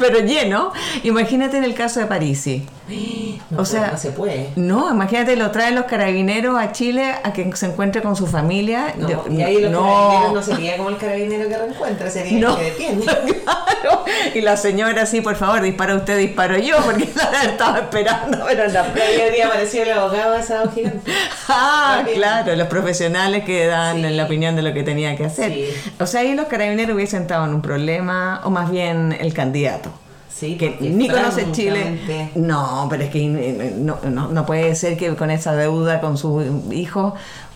Pero 0.00 0.18
lleno. 0.20 0.72
Imagínate 1.04 1.56
en 1.56 1.64
el 1.64 1.74
caso 1.74 2.00
de 2.00 2.06
Parisi. 2.06 2.66
No, 3.50 3.60
O 3.60 3.64
sea, 3.64 3.90
no 3.92 3.98
se 3.98 4.10
puede. 4.10 4.50
No, 4.56 4.90
imagínate, 4.92 5.36
lo 5.36 5.50
traen 5.50 5.74
los 5.74 5.84
carabineros 5.84 6.58
a 6.58 6.72
Chile 6.72 7.14
a 7.22 7.32
que 7.32 7.54
se 7.56 7.66
encuentre 7.66 8.00
con 8.02 8.16
su 8.16 8.26
familia. 8.26 8.94
No, 8.98 9.08
Yo- 9.08 9.24
y 9.30 9.42
ahí 9.42 9.60
los 9.60 9.70
no. 9.70 9.82
carabineros 9.82 10.32
no 10.34 10.42
sería 10.42 10.76
como 10.76 10.88
el 10.90 10.96
carabinero 10.96 11.48
que 11.48 11.58
reencuentra, 11.58 12.10
sería 12.10 12.38
No. 12.40 12.56
el 12.56 12.56
que 12.56 12.64
detiene. 12.70 13.04
Claro. 13.44 14.04
Y 14.34 14.40
la 14.40 14.56
señora, 14.56 15.04
sí, 15.04 15.20
por 15.20 15.36
favor, 15.36 15.60
dispara 15.60 15.94
usted, 15.94 16.16
disparo 16.18 16.56
yo, 16.56 16.76
porque 16.84 17.08
la 17.16 17.42
estaba 17.44 17.78
esperando, 17.80 18.38
pero 18.46 18.66
la... 18.68 18.80
Ahí 18.82 19.20
habría 19.20 19.46
aparecido 19.48 19.84
el 19.84 19.92
abogado 19.92 20.32
de 20.32 20.42
Sábado 20.42 20.72
Gigante. 20.74 21.12
Ah, 21.48 22.02
claro, 22.14 22.56
los 22.56 22.68
profesionales 22.68 23.44
que 23.44 23.66
dan 23.66 23.96
Sí. 23.96 24.10
la 24.10 24.24
opinión 24.24 24.56
de 24.56 24.62
lo 24.62 24.72
que 24.72 24.82
tenía 24.82 25.14
que 25.16 25.26
hacer. 25.26 25.52
Sí. 25.52 25.68
O 26.00 26.06
sea, 26.06 26.22
ahí 26.22 26.34
los 26.34 26.46
carabineros 26.46 26.94
hubiesen 26.96 27.22
estado 27.22 27.44
en 27.44 27.54
un 27.54 27.60
problema, 27.62 28.40
o 28.44 28.50
más 28.50 28.70
bien 28.70 29.14
el 29.20 29.34
candidato. 29.34 29.90
Sí, 30.34 30.56
Que 30.56 30.76
ni 30.80 31.08
conoce 31.08 31.52
Chile. 31.52 32.30
No, 32.34 32.86
pero 32.90 33.04
es 33.04 33.10
que 33.10 33.22
eh, 33.24 33.74
no, 33.78 33.98
no, 34.10 34.28
no 34.28 34.44
puede 34.46 34.74
ser 34.74 34.96
que 34.96 35.14
con 35.14 35.30
esa 35.30 35.54
deuda 35.54 36.00
con 36.00 36.18
su 36.18 36.42
hijo. 36.72 37.14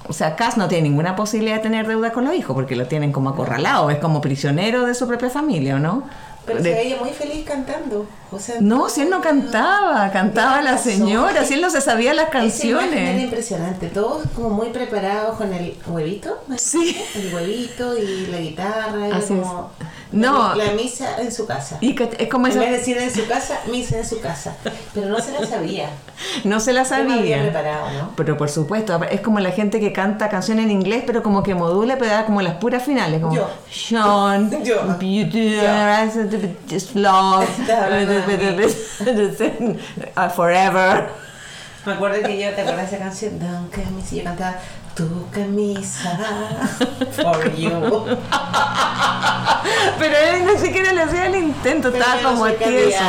O 0.09 0.13
sea, 0.13 0.37
Cass 0.37 0.57
no 0.57 0.69
tiene 0.69 0.89
ninguna 0.89 1.17
posibilidad 1.17 1.57
de 1.57 1.63
tener 1.63 1.87
deuda 1.89 2.13
con 2.13 2.25
los 2.25 2.35
hijos 2.35 2.55
porque 2.55 2.77
lo 2.77 2.87
tienen 2.87 3.11
como 3.13 3.31
acorralado, 3.31 3.91
es 3.91 3.99
como 3.99 4.21
prisionero 4.21 4.87
de 4.87 4.95
su 4.95 5.07
propia 5.09 5.29
familia, 5.29 5.75
¿o 5.77 5.79
¿no? 5.81 6.05
Pero 6.47 6.63
De- 6.63 6.71
se 6.73 6.77
veía 6.79 6.97
muy 6.99 7.11
feliz 7.11 7.45
cantando. 7.45 8.07
O 8.31 8.39
sea, 8.39 8.57
No, 8.61 8.89
si 8.89 9.01
él 9.03 9.11
no 9.11 9.21
cantaba, 9.21 10.11
cantaba 10.11 10.61
la 10.63 10.77
señora, 10.79 11.45
si 11.45 11.55
él 11.55 11.61
no 11.63 11.71
se 11.71 11.81
sabía 11.81 12.13
las 12.15 12.27
imagen 12.29 12.41
era 12.41 12.81
canciones. 12.81 13.23
impresionante, 13.23 13.87
todos 13.89 14.27
como 14.37 14.51
muy 14.51 14.69
preparados 14.69 15.37
con 15.39 15.53
el 15.53 15.77
huevito. 15.87 16.39
Sí. 16.57 16.97
El 17.15 17.35
huevito 17.35 17.97
y 17.97 18.27
la 18.27 18.39
guitarra, 18.39 19.07
Así 19.13 19.35
es. 19.35 19.41
como 19.41 19.71
No. 20.13 20.55
la, 20.55 20.73
misa 20.73 21.21
en 21.21 21.33
su 21.33 21.47
casa. 21.47 21.79
Y 21.81 21.95
que 21.95 22.11
es 22.19 22.29
como 22.29 22.47
en 22.47 22.53
esa, 22.53 22.61
vez 22.61 22.71
de 22.71 22.79
decir 22.79 22.99
en 22.99 23.15
su 23.15 23.27
casa, 23.27 23.61
misa 23.71 23.99
en 23.99 24.07
su 24.07 24.21
casa. 24.21 24.57
Pero 24.95 25.09
no 25.09 25.19
se 25.21 25.33
la 25.33 25.47
sabía. 25.47 25.89
no 26.45 26.61
se 26.61 26.73
la 26.73 26.83
había 26.83 26.97
sabía. 27.15 27.43
preparado, 27.43 27.91
¿no? 27.93 28.13
Pero 28.17 28.37
por 28.37 28.49
supuesto, 28.51 29.01
es 29.11 29.21
como 29.23 29.41
la 29.41 29.53
gente 29.53 29.81
que 29.81 29.93
canta 29.93 30.29
canciones 30.29 30.65
en 30.67 30.71
inglés, 30.71 31.03
pero 31.07 31.23
como 31.23 31.43
que 31.43 31.55
modula, 31.55 31.97
pero 31.99 32.11
da 32.11 32.27
como 32.27 32.43
las 32.43 32.55
puras 32.55 32.83
finales, 32.83 33.21
como 33.23 33.35
Yo. 33.35 33.49
Sean, 33.71 34.51
Yo. 34.65 34.83
beauty, 34.99 35.57
Yo. 35.57 35.63
just 36.71 36.95
love, 36.95 37.47
De 39.05 39.77
uh, 40.17 40.31
forever. 40.31 41.09
Me 41.87 41.93
acuerdo 41.95 42.21
que 42.23 42.39
yo, 42.39 42.51
¿te 42.55 42.61
acuerdas 42.63 42.91
de 42.91 42.97
esa 42.97 43.05
canción? 43.05 43.39
Don 43.39 43.69
camisa, 43.69 44.17
yo 44.17 44.25
cantaba 44.25 44.57
Tu 44.95 45.31
camisa 45.31 46.19
for 47.23 47.55
you. 47.55 47.71
Pero 49.99 50.17
él 50.17 50.47
ni 50.47 50.59
siquiera 50.59 50.93
le 50.93 51.03
hacía 51.03 51.27
el 51.27 51.37
intento, 51.37 51.91
Pero 51.91 52.05
estaba 52.05 52.23
no 52.23 52.29
como 52.31 52.47
soy 52.47 52.55
tieso. 52.57 53.03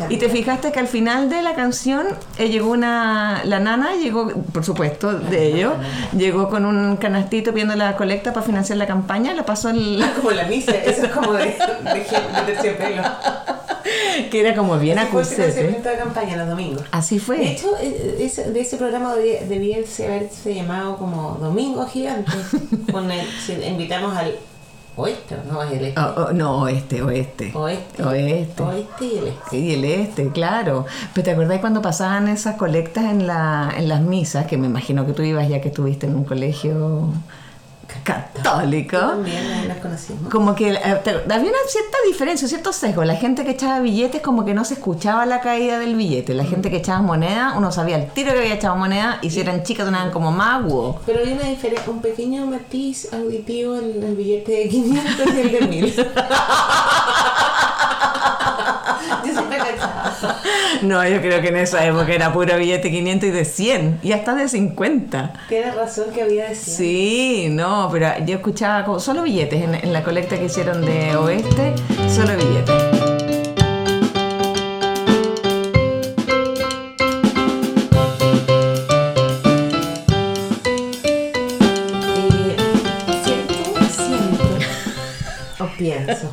no 0.00 0.10
Y 0.10 0.16
te 0.18 0.28
fijaste 0.28 0.72
que 0.72 0.80
al 0.80 0.88
final 0.88 1.30
de 1.30 1.42
la 1.42 1.54
canción 1.54 2.06
eh, 2.38 2.48
llegó 2.48 2.70
una. 2.70 3.42
La 3.44 3.60
nana 3.60 3.94
llegó, 3.94 4.28
por 4.28 4.64
supuesto, 4.64 5.12
de 5.12 5.46
ello, 5.46 5.74
llegó 6.16 6.48
con 6.50 6.66
un 6.66 6.96
canastito 6.96 7.52
pidiendo 7.52 7.76
la 7.76 7.96
colecta 7.96 8.32
para 8.32 8.44
financiar 8.44 8.78
la 8.78 8.86
campaña, 8.86 9.32
le 9.32 9.42
pasó 9.42 9.70
el. 9.70 10.04
Como 10.16 10.32
la 10.32 10.44
misa, 10.44 10.72
eso 10.72 11.06
es 11.06 11.12
como 11.12 11.32
de, 11.32 11.44
de, 11.44 11.54
de 11.94 12.52
terciopelo. 12.52 13.02
que 14.30 14.40
era 14.40 14.54
como 14.54 14.78
bien 14.78 14.98
financiamiento 14.98 15.88
de 15.88 15.96
campaña 15.96 16.36
los 16.36 16.48
domingos. 16.48 16.82
Así 16.90 17.16
De 17.16 17.20
fue. 17.20 17.52
hecho, 17.52 17.68
eh, 17.80 18.16
ese- 18.20 18.50
de 18.52 18.60
ese 18.60 18.76
programa 18.76 19.14
debía, 19.14 19.42
debía 19.44 19.76
haberse 19.76 20.54
llamado 20.54 20.96
como 20.96 21.38
Domingo 21.40 21.86
Gigante. 21.86 22.30
Con 22.92 23.10
el, 23.10 23.26
si 23.44 23.52
invitamos 23.54 24.16
al 24.16 24.34
oeste, 24.94 25.36
no 25.50 25.62
es 25.62 25.72
el 25.72 25.84
este. 25.86 26.00
Oh, 26.00 26.26
oh, 26.28 26.32
no, 26.32 26.62
oeste, 26.62 27.02
oeste. 27.02 27.50
Oeste. 27.54 28.02
Oeste. 28.02 28.62
Oeste 28.62 29.04
y 29.06 29.16
el 29.18 29.26
este. 29.28 29.56
Y 29.58 29.72
el 29.74 29.84
este, 29.84 30.28
claro. 30.28 30.84
Pero 31.14 31.24
¿te 31.24 31.30
acordás 31.30 31.60
cuando 31.60 31.80
pasaban 31.80 32.28
esas 32.28 32.56
colectas 32.56 33.04
en, 33.04 33.26
la, 33.26 33.72
en 33.76 33.88
las 33.88 34.00
misas? 34.02 34.46
Que 34.46 34.56
me 34.58 34.66
imagino 34.66 35.06
que 35.06 35.12
tú 35.14 35.22
ibas 35.22 35.48
ya 35.48 35.60
que 35.62 35.68
estuviste 35.68 36.06
en 36.06 36.14
un 36.16 36.24
colegio 36.24 37.08
católico. 38.02 38.98
También 38.98 39.68
las 39.68 39.78
conocimos. 39.78 40.30
Como 40.30 40.54
que 40.54 40.70
eh, 40.70 40.76
había 40.76 41.50
una 41.50 41.58
cierta 41.68 41.98
diferencia, 42.06 42.46
un 42.46 42.48
cierto 42.48 42.72
sesgo. 42.72 43.04
La 43.04 43.16
gente 43.16 43.44
que 43.44 43.52
echaba 43.52 43.80
billetes 43.80 44.20
como 44.20 44.44
que 44.44 44.54
no 44.54 44.64
se 44.64 44.74
escuchaba 44.74 45.26
la 45.26 45.40
caída 45.40 45.78
del 45.78 45.94
billete. 45.94 46.34
La 46.34 46.44
gente 46.44 46.70
que 46.70 46.78
echaba 46.78 47.02
moneda, 47.02 47.54
uno 47.56 47.72
sabía 47.72 47.96
el 47.96 48.10
tiro 48.10 48.32
que 48.32 48.40
había 48.40 48.54
echado 48.54 48.76
moneda 48.76 49.18
y 49.22 49.30
si 49.30 49.40
eran 49.40 49.62
chicas 49.62 49.86
sonaban 49.86 50.10
como 50.10 50.32
wow. 50.32 50.96
Pero 51.06 51.20
hay 51.20 51.32
una 51.32 51.44
diferencia, 51.44 51.90
un 51.90 52.00
pequeño 52.00 52.46
matiz 52.46 53.12
auditivo 53.12 53.76
en 53.76 54.02
el 54.02 54.16
billete 54.16 54.52
de 54.52 54.68
500 54.68 55.34
y 55.34 55.40
el 55.40 55.52
de 55.52 55.60
1000. 55.66 55.94
Yo 59.24 59.32
siempre 59.32 59.58
cachaba. 59.58 60.40
No, 60.82 61.06
yo 61.06 61.20
creo 61.20 61.40
que 61.40 61.48
en 61.48 61.56
esa 61.56 61.84
época 61.84 62.12
era 62.12 62.32
puro 62.32 62.56
billete 62.56 62.90
500 62.90 63.28
y 63.28 63.32
de 63.32 63.44
100 63.44 64.00
y 64.02 64.12
hasta 64.12 64.34
de 64.34 64.48
50. 64.48 65.32
Tienes 65.48 65.74
razón 65.74 66.06
que 66.12 66.22
había 66.22 66.48
decir. 66.48 66.74
Sí, 66.74 67.48
no, 67.50 67.88
pero 67.92 68.08
yo 68.24 68.36
escuchaba 68.36 68.84
como 68.84 68.98
solo 69.00 69.22
billetes 69.22 69.62
en, 69.62 69.74
en 69.74 69.92
la 69.92 70.02
colecta 70.02 70.38
que 70.38 70.46
hicieron 70.46 70.84
de 70.84 71.16
Oeste, 71.16 71.74
solo 72.08 72.36
billetes. 72.36 72.74
Eh, 82.14 82.56
siento, 83.22 83.54
siento, 83.90 84.44
o 85.64 85.66
pienso, 85.76 86.30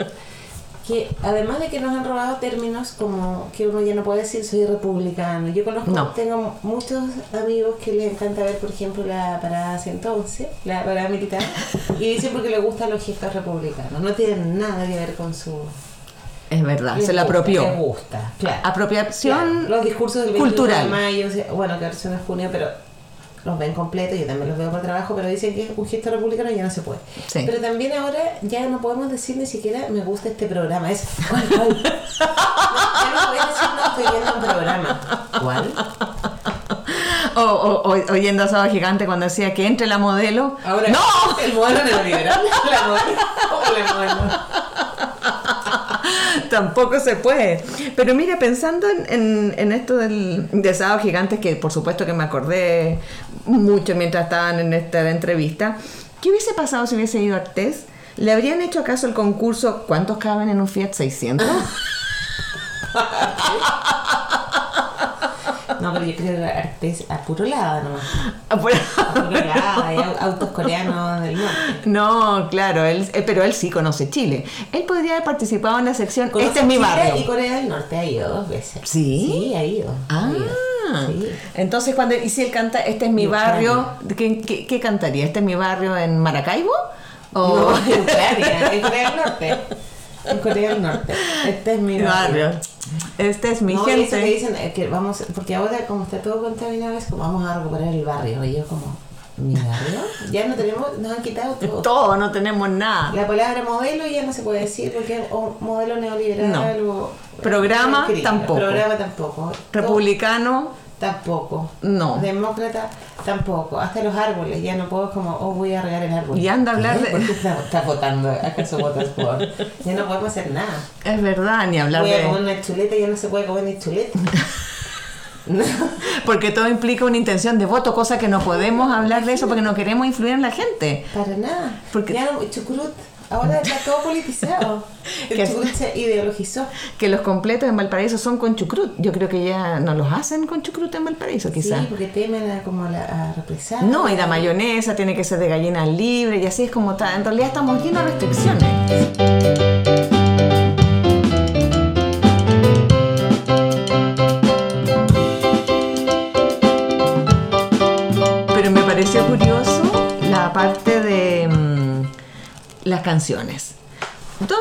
que 0.89 1.07
además 1.21 1.59
de 1.59 1.67
que 1.67 1.79
nos 1.79 1.95
han 1.95 2.03
robado 2.03 2.37
términos 2.37 2.93
como 2.97 3.47
que 3.55 3.67
uno 3.67 3.79
ya 3.81 3.93
no 3.93 4.03
puede 4.03 4.21
decir 4.23 4.43
soy 4.43 4.65
republicano, 4.65 5.47
yo 5.49 5.63
conozco, 5.63 5.91
No. 5.91 6.07
tengo 6.09 6.55
muchos 6.63 7.03
amigos 7.31 7.75
que 7.83 7.91
les 7.93 8.11
encanta 8.13 8.43
ver, 8.43 8.57
por 8.57 8.71
ejemplo, 8.71 9.05
la 9.05 9.39
parada 9.39 9.77
111, 9.77 10.49
la 10.65 10.83
parada 10.83 11.07
militar, 11.07 11.43
y 11.99 12.15
dicen 12.15 12.33
porque 12.33 12.49
les 12.49 12.63
gustan 12.63 12.89
los 12.89 13.05
gestos 13.05 13.31
republicanos, 13.33 14.01
no 14.01 14.11
tienen 14.13 14.57
nada 14.57 14.87
que 14.87 14.95
ver 14.95 15.13
con 15.13 15.33
su... 15.33 15.53
Es 16.49 16.63
verdad, 16.63 16.95
les 16.97 17.05
se 17.05 17.13
la 17.13 17.21
gusta, 17.23 17.37
apropió. 17.37 17.61
Les 17.61 17.77
gusta, 17.77 18.31
claro. 18.39 18.61
Apropiación 18.63 19.37
Claro, 19.67 19.69
los 19.75 19.85
discursos 19.85 20.23
del 20.23 20.33
21 20.33 20.47
cultural. 20.49 20.85
de 20.85 20.89
mayo, 20.89 21.27
bueno, 21.53 21.77
que 21.77 21.85
ahora 21.85 21.97
en 22.03 22.19
junio, 22.25 22.49
pero 22.51 22.67
los 23.45 23.57
ven 23.57 23.73
completos, 23.73 24.19
yo 24.19 24.25
también 24.25 24.49
los 24.49 24.57
veo 24.57 24.69
por 24.71 24.81
trabajo, 24.81 25.15
pero 25.15 25.27
dicen 25.29 25.55
que 25.55 25.63
es 25.63 25.69
un 25.75 25.87
gesto 25.87 26.09
republicano 26.11 26.51
y 26.51 26.55
ya 26.55 26.63
no 26.63 26.69
se 26.69 26.81
puede. 26.81 26.99
Sí. 27.27 27.43
Pero 27.45 27.59
también 27.61 27.93
ahora 27.93 28.19
ya 28.41 28.67
no 28.67 28.79
podemos 28.81 29.09
decir 29.09 29.37
ni 29.37 29.45
siquiera 29.45 29.87
me 29.89 30.01
gusta 30.01 30.29
este 30.29 30.45
programa, 30.47 30.91
es 30.91 31.03
¿cuál, 31.29 31.43
cuál? 31.47 31.69
No, 31.69 31.75
ya 31.79 33.13
no 33.15 33.31
decir 33.31 33.69
no 33.75 33.85
estoy 33.89 34.05
viendo 34.19 34.33
un 34.35 34.41
programa. 34.43 35.27
¿Cuál? 35.41 35.73
O, 37.35 37.41
o- 37.41 37.89
o- 37.93 38.11
oyendo 38.13 38.43
a 38.43 38.47
Sábado 38.47 38.69
Gigante 38.71 39.05
cuando 39.05 39.25
decía 39.25 39.53
que 39.53 39.65
entre 39.65 39.87
la 39.87 39.97
modelo. 39.97 40.57
Ahora, 40.65 40.89
¡No! 40.89 40.99
El 41.41 41.53
modelo 41.53 41.83
neoliberal. 41.83 42.41
La 42.69 42.87
modelo. 42.87 43.17
¿Cómo 43.49 43.77
la 43.77 43.93
modelo? 43.93 44.39
Tampoco 46.51 46.99
se 46.99 47.15
puede. 47.15 47.63
Pero 47.95 48.13
mira, 48.15 48.39
pensando 48.39 48.87
en, 48.89 49.53
en- 49.57 49.71
esto 49.71 49.97
del, 49.97 50.47
de 50.51 50.73
Gigante, 51.01 51.39
que 51.39 51.55
por 51.55 51.71
supuesto 51.71 52.05
que 52.05 52.13
me 52.13 52.23
acordé 52.23 52.99
mucho 53.45 53.95
mientras 53.95 54.25
estaban 54.25 54.59
en 54.59 54.73
esta 54.73 55.09
entrevista, 55.09 55.77
¿qué 56.21 56.29
hubiese 56.29 56.53
pasado 56.53 56.87
si 56.87 56.95
hubiese 56.95 57.19
ido 57.19 57.35
a 57.35 57.39
Artés? 57.39 57.85
¿Le 58.17 58.31
habrían 58.33 58.61
hecho 58.61 58.81
acaso 58.81 59.07
el 59.07 59.13
concurso 59.13 59.85
¿Cuántos 59.87 60.17
caben 60.17 60.49
en 60.49 60.59
un 60.59 60.67
Fiat 60.67 60.91
600? 60.91 61.47
No, 65.81 65.93
pero 65.93 66.05
yo 66.05 66.15
creo 66.15 66.35
que 66.37 66.45
Artés 66.45 67.05
a 67.09 67.17
puro 67.19 67.45
lado 67.45 67.83
nomás. 67.83 68.03
A 68.49 68.57
puro 68.59 68.75
lado, 69.31 69.83
hay 69.83 69.97
au- 69.97 70.17
autos 70.19 70.49
coreanos 70.51 71.21
del 71.21 71.35
norte. 71.37 71.57
No, 71.85 72.47
claro, 72.49 72.85
él, 72.85 73.09
eh, 73.13 73.23
pero 73.25 73.43
él 73.43 73.53
sí 73.53 73.69
conoce 73.69 74.09
Chile. 74.09 74.45
Él 74.71 74.83
podría 74.83 75.13
haber 75.13 75.23
participado 75.23 75.79
en 75.79 75.85
la 75.85 75.93
sección 75.93 76.29
Conoce 76.29 76.47
Este 76.47 76.59
es 76.61 76.65
mi 76.65 76.75
Chile 76.75 76.85
barrio. 76.87 77.17
Y 77.17 77.23
Corea 77.25 77.55
del 77.57 77.69
Norte 77.69 77.97
ha 77.97 78.05
ido 78.05 78.29
dos 78.29 78.49
veces. 78.49 78.81
¿Sí? 78.83 79.29
Sí, 79.49 79.55
ha 79.55 79.63
ido. 79.63 79.89
ha 80.09 80.25
Ah, 80.25 80.31
ido. 80.35 80.45
Sí. 81.07 81.29
entonces 81.53 81.93
cuando 81.93 82.15
y 82.15 82.29
si 82.29 82.43
él 82.43 82.49
canta 82.51 82.79
Este 82.79 83.05
es 83.05 83.11
mi 83.11 83.25
Yo, 83.25 83.29
barrio, 83.29 83.85
¿qué, 84.17 84.41
qué, 84.41 84.65
qué 84.65 84.79
cantaría? 84.79 85.23
¿Este 85.25 85.37
es 85.39 85.45
mi 85.45 85.53
barrio 85.53 85.95
en 85.95 86.17
Maracaibo? 86.17 86.71
¿O 87.33 87.47
No, 87.71 87.77
en 87.77 88.01
Ucrania, 88.01 88.73
en 88.73 88.81
Corea 88.81 89.09
del 89.11 89.17
Norte. 89.19 89.57
En 90.25 90.37
Corea 90.39 90.71
del 90.71 90.81
Norte. 90.81 91.13
Este 91.47 91.73
es 91.73 91.79
mi 91.79 92.01
barrio? 92.01 92.51
Este 93.17 93.51
es 93.51 93.61
mi 93.61 93.73
no, 93.73 93.87
y 93.87 93.91
eso 93.91 93.95
que 93.95 94.07
gente. 94.07 94.25
dicen 94.25 94.55
eh, 94.55 94.73
que 94.73 94.87
vamos, 94.87 95.23
porque 95.35 95.55
ahora 95.55 95.85
como 95.85 96.03
está 96.03 96.17
todo 96.19 96.41
contaminado 96.41 96.97
es 96.97 97.05
como 97.05 97.23
vamos 97.23 97.47
a 97.47 97.59
recuperar 97.59 97.93
el 97.93 98.03
barrio. 98.03 98.43
Y 98.43 98.53
yo 98.57 98.65
como, 98.65 98.95
¿mi 99.37 99.53
barrio? 99.53 99.99
Ya 100.31 100.47
no 100.47 100.55
tenemos, 100.55 100.97
nos 100.97 101.17
han 101.17 101.23
quitado 101.23 101.53
todo. 101.55 101.81
Todo, 101.81 102.17
no 102.17 102.31
tenemos 102.31 102.69
nada. 102.69 103.13
La 103.13 103.27
palabra 103.27 103.63
modelo 103.63 104.07
ya 104.07 104.23
no 104.23 104.33
se 104.33 104.41
puede 104.41 104.61
decir 104.61 104.93
porque 104.93 105.21
es 105.21 105.31
modelo 105.59 105.97
neoliberal 105.97 106.81
o... 106.87 107.11
Programa, 107.41 108.07
tampoco. 108.21 108.59
Programa 108.59 108.97
tampoco. 108.97 109.51
Republicano, 109.71 110.71
Tampoco. 110.99 111.69
No. 111.81 112.17
Demócrata 112.17 112.89
tampoco. 113.25 113.79
Hasta 113.79 114.03
los 114.03 114.13
árboles. 114.15 114.61
Ya 114.61 114.75
no 114.75 114.89
puedo 114.89 115.09
como, 115.11 115.35
oh, 115.39 115.53
voy 115.53 115.73
a 115.73 115.81
regar 115.81 116.03
el 116.03 116.13
árbol. 116.13 116.37
Y 116.37 116.47
anda 116.47 116.73
a 116.73 116.75
hablar 116.75 116.99
de- 116.99 117.11
¿Por 117.11 117.25
qué 117.25 117.31
estás 117.31 117.59
estás 117.63 117.85
votando? 117.85 118.29
¿Acaso 118.29 118.77
votas 118.79 119.05
por? 119.09 119.39
Ya 119.85 119.93
no 119.93 120.05
podemos 120.07 120.27
hacer 120.27 120.51
nada. 120.51 120.67
es 121.05 121.21
verdad, 121.21 121.67
ni 121.67 121.79
hablar 121.79 122.01
Voy 122.01 122.11
a 122.13 122.23
comer 122.23 122.43
de... 122.43 122.51
una 122.53 122.61
chuleta 122.61 122.95
y 122.95 123.01
ya 123.01 123.07
no 123.07 123.15
se 123.17 123.29
puede 123.29 123.45
comer 123.45 123.63
ni 123.63 123.79
chuleta. 123.79 124.19
Porque 126.25 126.51
todo 126.51 126.67
implica 126.67 127.05
una 127.05 127.17
intención 127.17 127.57
de 127.57 127.65
voto, 127.65 127.93
cosa 127.95 128.19
que 128.19 128.27
no 128.27 128.39
podemos 128.39 128.91
hablar 128.93 129.25
de 129.25 129.33
eso 129.33 129.47
porque 129.47 129.63
no 129.63 129.73
queremos 129.73 130.05
influir 130.05 130.33
en 130.33 130.41
la 130.43 130.51
gente. 130.51 131.05
Para 131.13 131.37
nada. 131.37 131.81
Porque- 131.91 132.13
Ya 132.13 132.29
chucrut. 132.51 132.91
Ahora 133.29 133.59
está 133.61 133.77
todo 133.85 134.01
politizado. 134.03 134.83
Que- 135.27 135.41
El 135.41 135.47
chucrut 135.47 135.73
se 135.73 135.97
ideologizó. 135.99 136.65
Que 136.97 137.09
los 137.09 137.21
completos 137.21 137.67
en 137.69 137.75
Valparaíso 137.77 138.17
son 138.17 138.37
con 138.37 138.55
chucrut. 138.55 138.93
Yo 138.97 139.11
creo 139.11 139.27
que 139.29 139.43
ya 139.45 139.79
no 139.79 139.93
los 139.95 140.11
hacen 140.11 140.45
con 140.47 140.61
chucrut 140.61 140.93
en 140.95 141.05
Valparaíso, 141.05 141.51
quizás. 141.51 141.81
Sí, 141.81 141.85
porque 141.89 142.07
temen 142.07 142.49
a, 142.51 142.63
como 142.63 142.85
a, 142.85 142.89
la, 142.91 143.03
a 143.05 143.33
represar. 143.33 143.83
No, 143.83 144.07
y 144.09 144.15
la 144.15 144.27
mayonesa 144.27 144.95
tiene 144.95 145.15
que 145.15 145.23
ser 145.23 145.39
de 145.39 145.47
gallina 145.49 145.85
libre 145.85 146.37
y 146.37 146.45
así 146.45 146.63
es 146.63 146.71
como 146.71 146.91
está. 146.91 147.15
En 147.15 147.23
realidad 147.23 147.47
estamos 147.47 147.83
llenos 147.83 148.03
de 148.05 148.09
restricciones. 148.11 149.79
Pero 158.53 158.71
me 158.71 158.81
pareció 158.81 159.25
curioso 159.27 159.81
la 160.29 160.51
parte 160.51 160.88
las 162.89 163.01
canciones. 163.01 163.75
Dos, 164.39 164.57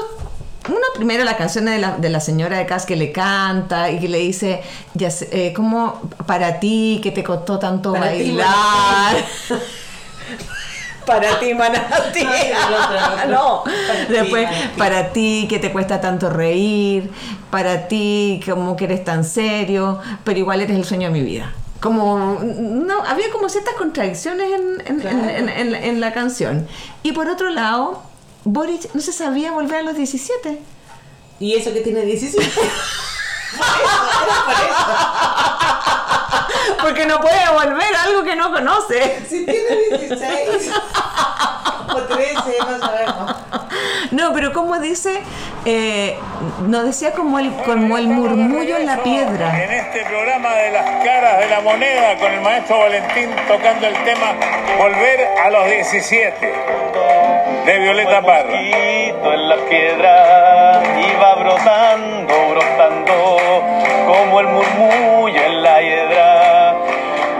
una 0.68 0.86
primero 0.94 1.24
la 1.24 1.36
canción 1.36 1.64
de 1.66 1.78
la, 1.78 1.96
de 1.96 2.08
la 2.10 2.20
señora 2.20 2.58
de 2.58 2.66
Cas 2.66 2.84
que 2.86 2.96
le 2.96 3.10
canta 3.12 3.90
y 3.90 3.98
que 4.00 4.08
le 4.08 4.18
dice, 4.18 4.62
ya 4.94 5.10
sé, 5.10 5.28
eh, 5.32 5.52
como 5.52 6.00
para 6.26 6.60
ti 6.60 7.00
que 7.02 7.10
te 7.10 7.22
costó 7.24 7.58
tanto 7.58 7.92
Para 7.92 8.10
ti, 8.12 8.18
bailar. 8.32 9.16
para 11.06 11.38
ti, 11.38 11.54
Manati. 11.54 12.26
No, 13.30 13.64
Después, 14.10 14.44
Manatí. 14.44 14.78
para 14.78 15.12
ti 15.12 15.46
que 15.48 15.58
te 15.58 15.72
cuesta 15.72 16.00
tanto 16.00 16.28
reír, 16.28 17.10
para 17.50 17.88
ti 17.88 18.40
como 18.44 18.76
que 18.76 18.84
eres 18.84 19.04
tan 19.04 19.24
serio, 19.24 20.00
pero 20.24 20.38
igual 20.38 20.60
eres 20.60 20.76
el 20.76 20.84
sueño 20.84 21.08
de 21.08 21.14
mi 21.14 21.22
vida. 21.22 21.52
Como, 21.80 22.40
no, 22.42 23.04
había 23.04 23.30
como 23.30 23.48
ciertas 23.48 23.74
contradicciones 23.74 24.48
en, 24.52 24.82
en- 24.86 25.00
Claro. 25.00 25.18
en- 25.20 25.48
en- 25.48 25.48
en- 25.48 25.74
en 25.76 26.00
la 26.00 26.12
canción. 26.12 26.66
Y 27.04 27.12
por 27.12 27.28
otro 27.28 27.48
lado, 27.50 28.02
Boric 28.50 28.94
no 28.94 29.00
se 29.02 29.12
sabía 29.12 29.52
volver 29.52 29.80
a 29.80 29.82
los 29.82 29.94
17. 29.96 30.58
Y 31.38 31.54
eso 31.54 31.72
que 31.72 31.80
tiene 31.80 32.00
17. 32.00 32.36
por 32.36 32.44
eso, 32.44 32.64
era 34.22 34.44
por 34.44 34.54
eso. 34.64 34.96
Porque 36.82 37.06
no 37.06 37.20
puede 37.20 37.48
volver 37.52 37.94
a 37.94 38.04
algo 38.04 38.24
que 38.24 38.36
no 38.36 38.50
conoce. 38.50 39.22
Si 39.28 39.44
tiene 39.44 39.98
16 39.98 40.72
o 41.90 42.00
13, 42.02 42.34
no 42.60 42.78
sabemos. 42.78 43.36
No, 44.12 44.32
pero 44.32 44.52
¿cómo 44.54 44.68
último 44.68 44.80
dice, 44.80 45.20
eh, 45.64 46.16
nos 46.66 46.84
decía 46.84 47.12
como 47.12 47.38
el, 47.38 47.52
como 47.64 47.98
el 47.98 48.08
murmullo 48.08 48.76
en 48.76 48.86
la 48.86 49.02
piedra. 49.02 49.64
En 49.64 49.72
este 49.72 50.04
programa 50.04 50.54
de 50.54 50.72
las 50.72 51.04
caras 51.04 51.38
de 51.38 51.48
la 51.48 51.60
moneda 51.60 52.18
con 52.18 52.32
el 52.32 52.40
maestro 52.40 52.78
Valentín 52.78 53.30
tocando 53.46 53.86
el 53.86 53.94
tema 54.04 54.34
Volver 54.78 55.26
a 55.44 55.50
los 55.50 55.66
17 55.66 56.52
de 57.68 57.78
Violeta 57.80 58.22
Parra. 58.22 58.60
en 58.60 59.48
la 59.48 59.56
piedra 59.68 60.82
iba 61.12 61.34
brotando, 61.34 62.34
brotando, 62.50 63.14
como 64.06 64.40
el 64.40 64.46
murmullo 64.48 65.40
en 65.44 65.62
la 65.62 65.80
hiedra, 65.82 66.76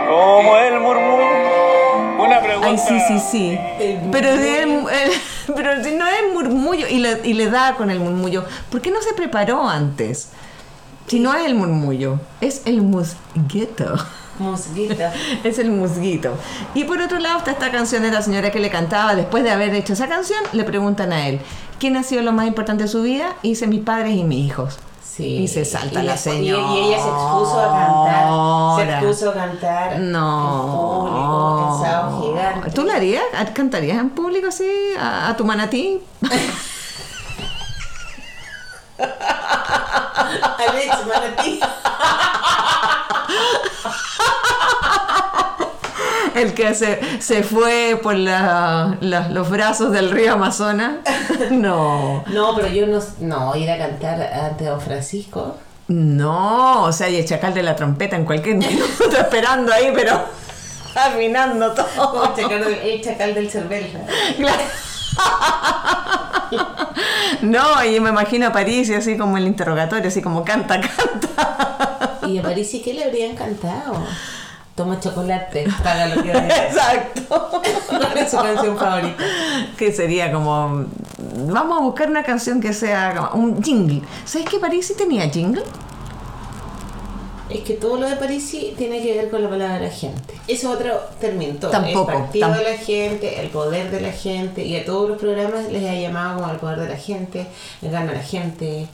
como 0.07 0.57
el 0.57 0.79
murmullo. 0.79 2.23
Una 2.23 2.41
pregunta. 2.41 2.67
Ay, 2.69 2.77
sí, 2.77 2.99
sí, 3.07 3.19
sí. 3.19 3.59
Pero, 4.11 4.35
de- 4.37 4.63
el- 4.63 4.83
pero 5.55 5.83
si 5.83 5.91
no 5.95 6.05
es 6.07 6.21
murmullo 6.33 6.87
y 6.87 6.99
le, 6.99 7.19
y 7.23 7.33
le 7.33 7.49
da 7.49 7.73
con 7.75 7.89
el 7.89 7.99
murmullo. 7.99 8.45
¿Por 8.71 8.81
qué 8.81 8.91
no 8.91 9.01
se 9.01 9.13
preparó 9.13 9.67
antes? 9.67 10.31
Si 11.07 11.19
no 11.19 11.33
es 11.33 11.43
el 11.45 11.55
murmullo, 11.55 12.19
es 12.39 12.67
el 12.67 12.81
musguito. 12.83 13.95
Musguita. 14.39 15.11
Es 15.43 15.59
el 15.59 15.71
musguito. 15.71 16.33
Y 16.73 16.85
por 16.85 17.01
otro 17.01 17.19
lado 17.19 17.39
está 17.39 17.51
esta 17.51 17.71
canción 17.71 18.03
de 18.03 18.11
la 18.11 18.21
señora 18.21 18.51
que 18.51 18.59
le 18.59 18.69
cantaba. 18.69 19.15
Después 19.15 19.43
de 19.43 19.51
haber 19.51 19.73
hecho 19.75 19.93
esa 19.93 20.07
canción, 20.07 20.39
le 20.53 20.63
preguntan 20.63 21.11
a 21.13 21.27
él, 21.27 21.39
¿quién 21.79 21.97
ha 21.97 22.03
sido 22.03 22.21
lo 22.23 22.31
más 22.31 22.47
importante 22.47 22.83
de 22.83 22.89
su 22.89 23.01
vida? 23.03 23.35
Y 23.41 23.49
dice, 23.49 23.67
mis 23.67 23.81
padres 23.81 24.15
y 24.15 24.23
mis 24.23 24.45
hijos. 24.47 24.79
Sí. 25.03 25.39
Y 25.39 25.47
se 25.49 25.65
salta 25.65 26.01
Y 26.01 26.05
la 26.05 26.15
señora. 26.15 26.63
Y, 26.73 26.77
ella 26.79 26.97
se 27.03 27.09
expuso 27.09 27.59
a 27.59 28.77
cantar. 28.77 28.77
Se 28.77 28.83
expuso 29.07 29.29
a 29.29 29.33
cantar 29.33 29.99
No. 29.99 30.55
en 30.55 32.15
público, 32.15 32.21
gigante. 32.21 32.71
¿Tú 32.71 32.83
la 32.85 32.95
harías? 32.95 33.23
¿Cantarías 33.53 33.97
en 33.99 34.09
público 34.11 34.47
así? 34.47 34.69
¿A, 34.97 35.27
a 35.29 35.35
tu 35.37 35.43
manatí? 35.43 35.99
Alex 40.59 41.05
Manatí. 41.07 41.59
El 46.35 46.53
que 46.53 46.73
se, 46.75 47.21
se 47.21 47.43
fue 47.43 47.99
por 48.01 48.15
la- 48.15 48.97
la- 49.01 49.27
los 49.29 49.49
brazos 49.49 49.91
del 49.91 50.11
río 50.11 50.33
Amazonas. 50.33 50.97
No. 51.51 52.23
No, 52.27 52.55
pero 52.55 52.67
yo 52.67 52.85
no. 52.85 52.99
No, 53.21 53.55
ir 53.55 53.69
a 53.71 53.77
cantar 53.77 54.21
ante 54.21 54.65
Don 54.65 54.79
Francisco. 54.81 55.55
No, 55.87 56.83
o 56.83 56.91
sea, 56.91 57.09
y 57.09 57.15
el 57.17 57.25
chacal 57.25 57.53
de 57.53 57.63
la 57.63 57.75
trompeta 57.75 58.15
en 58.15 58.25
cualquier 58.25 58.57
minuto 58.57 59.09
esperando 59.17 59.73
ahí, 59.73 59.91
pero 59.95 60.21
afinando 60.95 61.73
todo. 61.73 62.33
El 62.35 62.43
chacal 62.43 62.63
del, 62.65 62.73
el 62.73 63.01
chacal 63.03 63.33
del 63.33 63.49
cervel. 63.49 63.87
Claro. 64.37 64.61
No, 67.41 67.83
y 67.85 67.99
me 67.99 68.09
imagino 68.09 68.47
a 68.47 68.51
París 68.51 68.89
y 68.89 68.95
así 68.95 69.17
como 69.17 69.37
el 69.37 69.47
interrogatorio, 69.47 70.07
así 70.09 70.21
como 70.21 70.43
canta, 70.43 70.79
canta. 70.81 71.48
Y 72.29 72.37
a 72.37 72.41
París, 72.43 72.73
¿y 72.73 72.81
qué 72.81 72.93
le 72.93 73.03
habría 73.03 73.25
encantado? 73.25 73.95
Toma 74.75 74.99
chocolate, 74.99 75.67
paga 75.83 76.07
lo 76.07 76.23
que. 76.23 76.31
Exacto. 76.31 77.49
¿Cuál 77.89 78.17
es 78.17 78.31
su 78.31 78.37
canción 78.37 78.77
favorita? 78.77 79.23
Que 79.77 79.91
sería 79.91 80.31
como. 80.31 80.85
Vamos 81.47 81.79
a 81.79 81.81
buscar 81.81 82.09
una 82.09 82.23
canción 82.23 82.61
que 82.61 82.71
sea 82.71 83.13
como 83.31 83.43
un 83.43 83.63
jingle. 83.63 84.01
¿Sabes 84.25 84.47
que 84.47 84.59
París 84.59 84.87
sí 84.87 84.93
tenía 84.95 85.29
jingle? 85.29 85.63
Es 87.49 87.61
que 87.61 87.73
todo 87.73 87.99
lo 87.99 88.07
de 88.07 88.15
Parisi 88.15 88.75
tiene 88.77 89.01
que 89.01 89.15
ver 89.15 89.29
con 89.31 89.41
la 89.41 89.49
palabra 89.49 89.79
de 89.79 89.87
la 89.87 89.91
gente. 89.91 90.35
Eso 90.47 90.69
es 90.71 90.79
otro 90.79 90.99
término. 91.19 91.55
todo. 91.55 91.71
Tampoco, 91.71 92.11
El 92.11 92.17
partido 92.19 92.53
de 92.53 92.63
la 92.63 92.77
gente, 92.77 93.41
el 93.41 93.49
poder 93.49 93.89
de 93.89 94.01
la 94.01 94.11
gente, 94.11 94.63
y 94.63 94.75
a 94.75 94.85
todos 94.85 95.09
los 95.09 95.17
programas 95.17 95.71
les 95.71 95.83
ha 95.89 95.95
llamado 95.95 96.39
como 96.39 96.51
el 96.53 96.59
poder 96.59 96.79
de 96.81 96.89
la 96.89 96.97
gente, 96.97 97.47
el 97.81 97.89
gana 97.89 98.13
la 98.13 98.21
gente. 98.21 98.87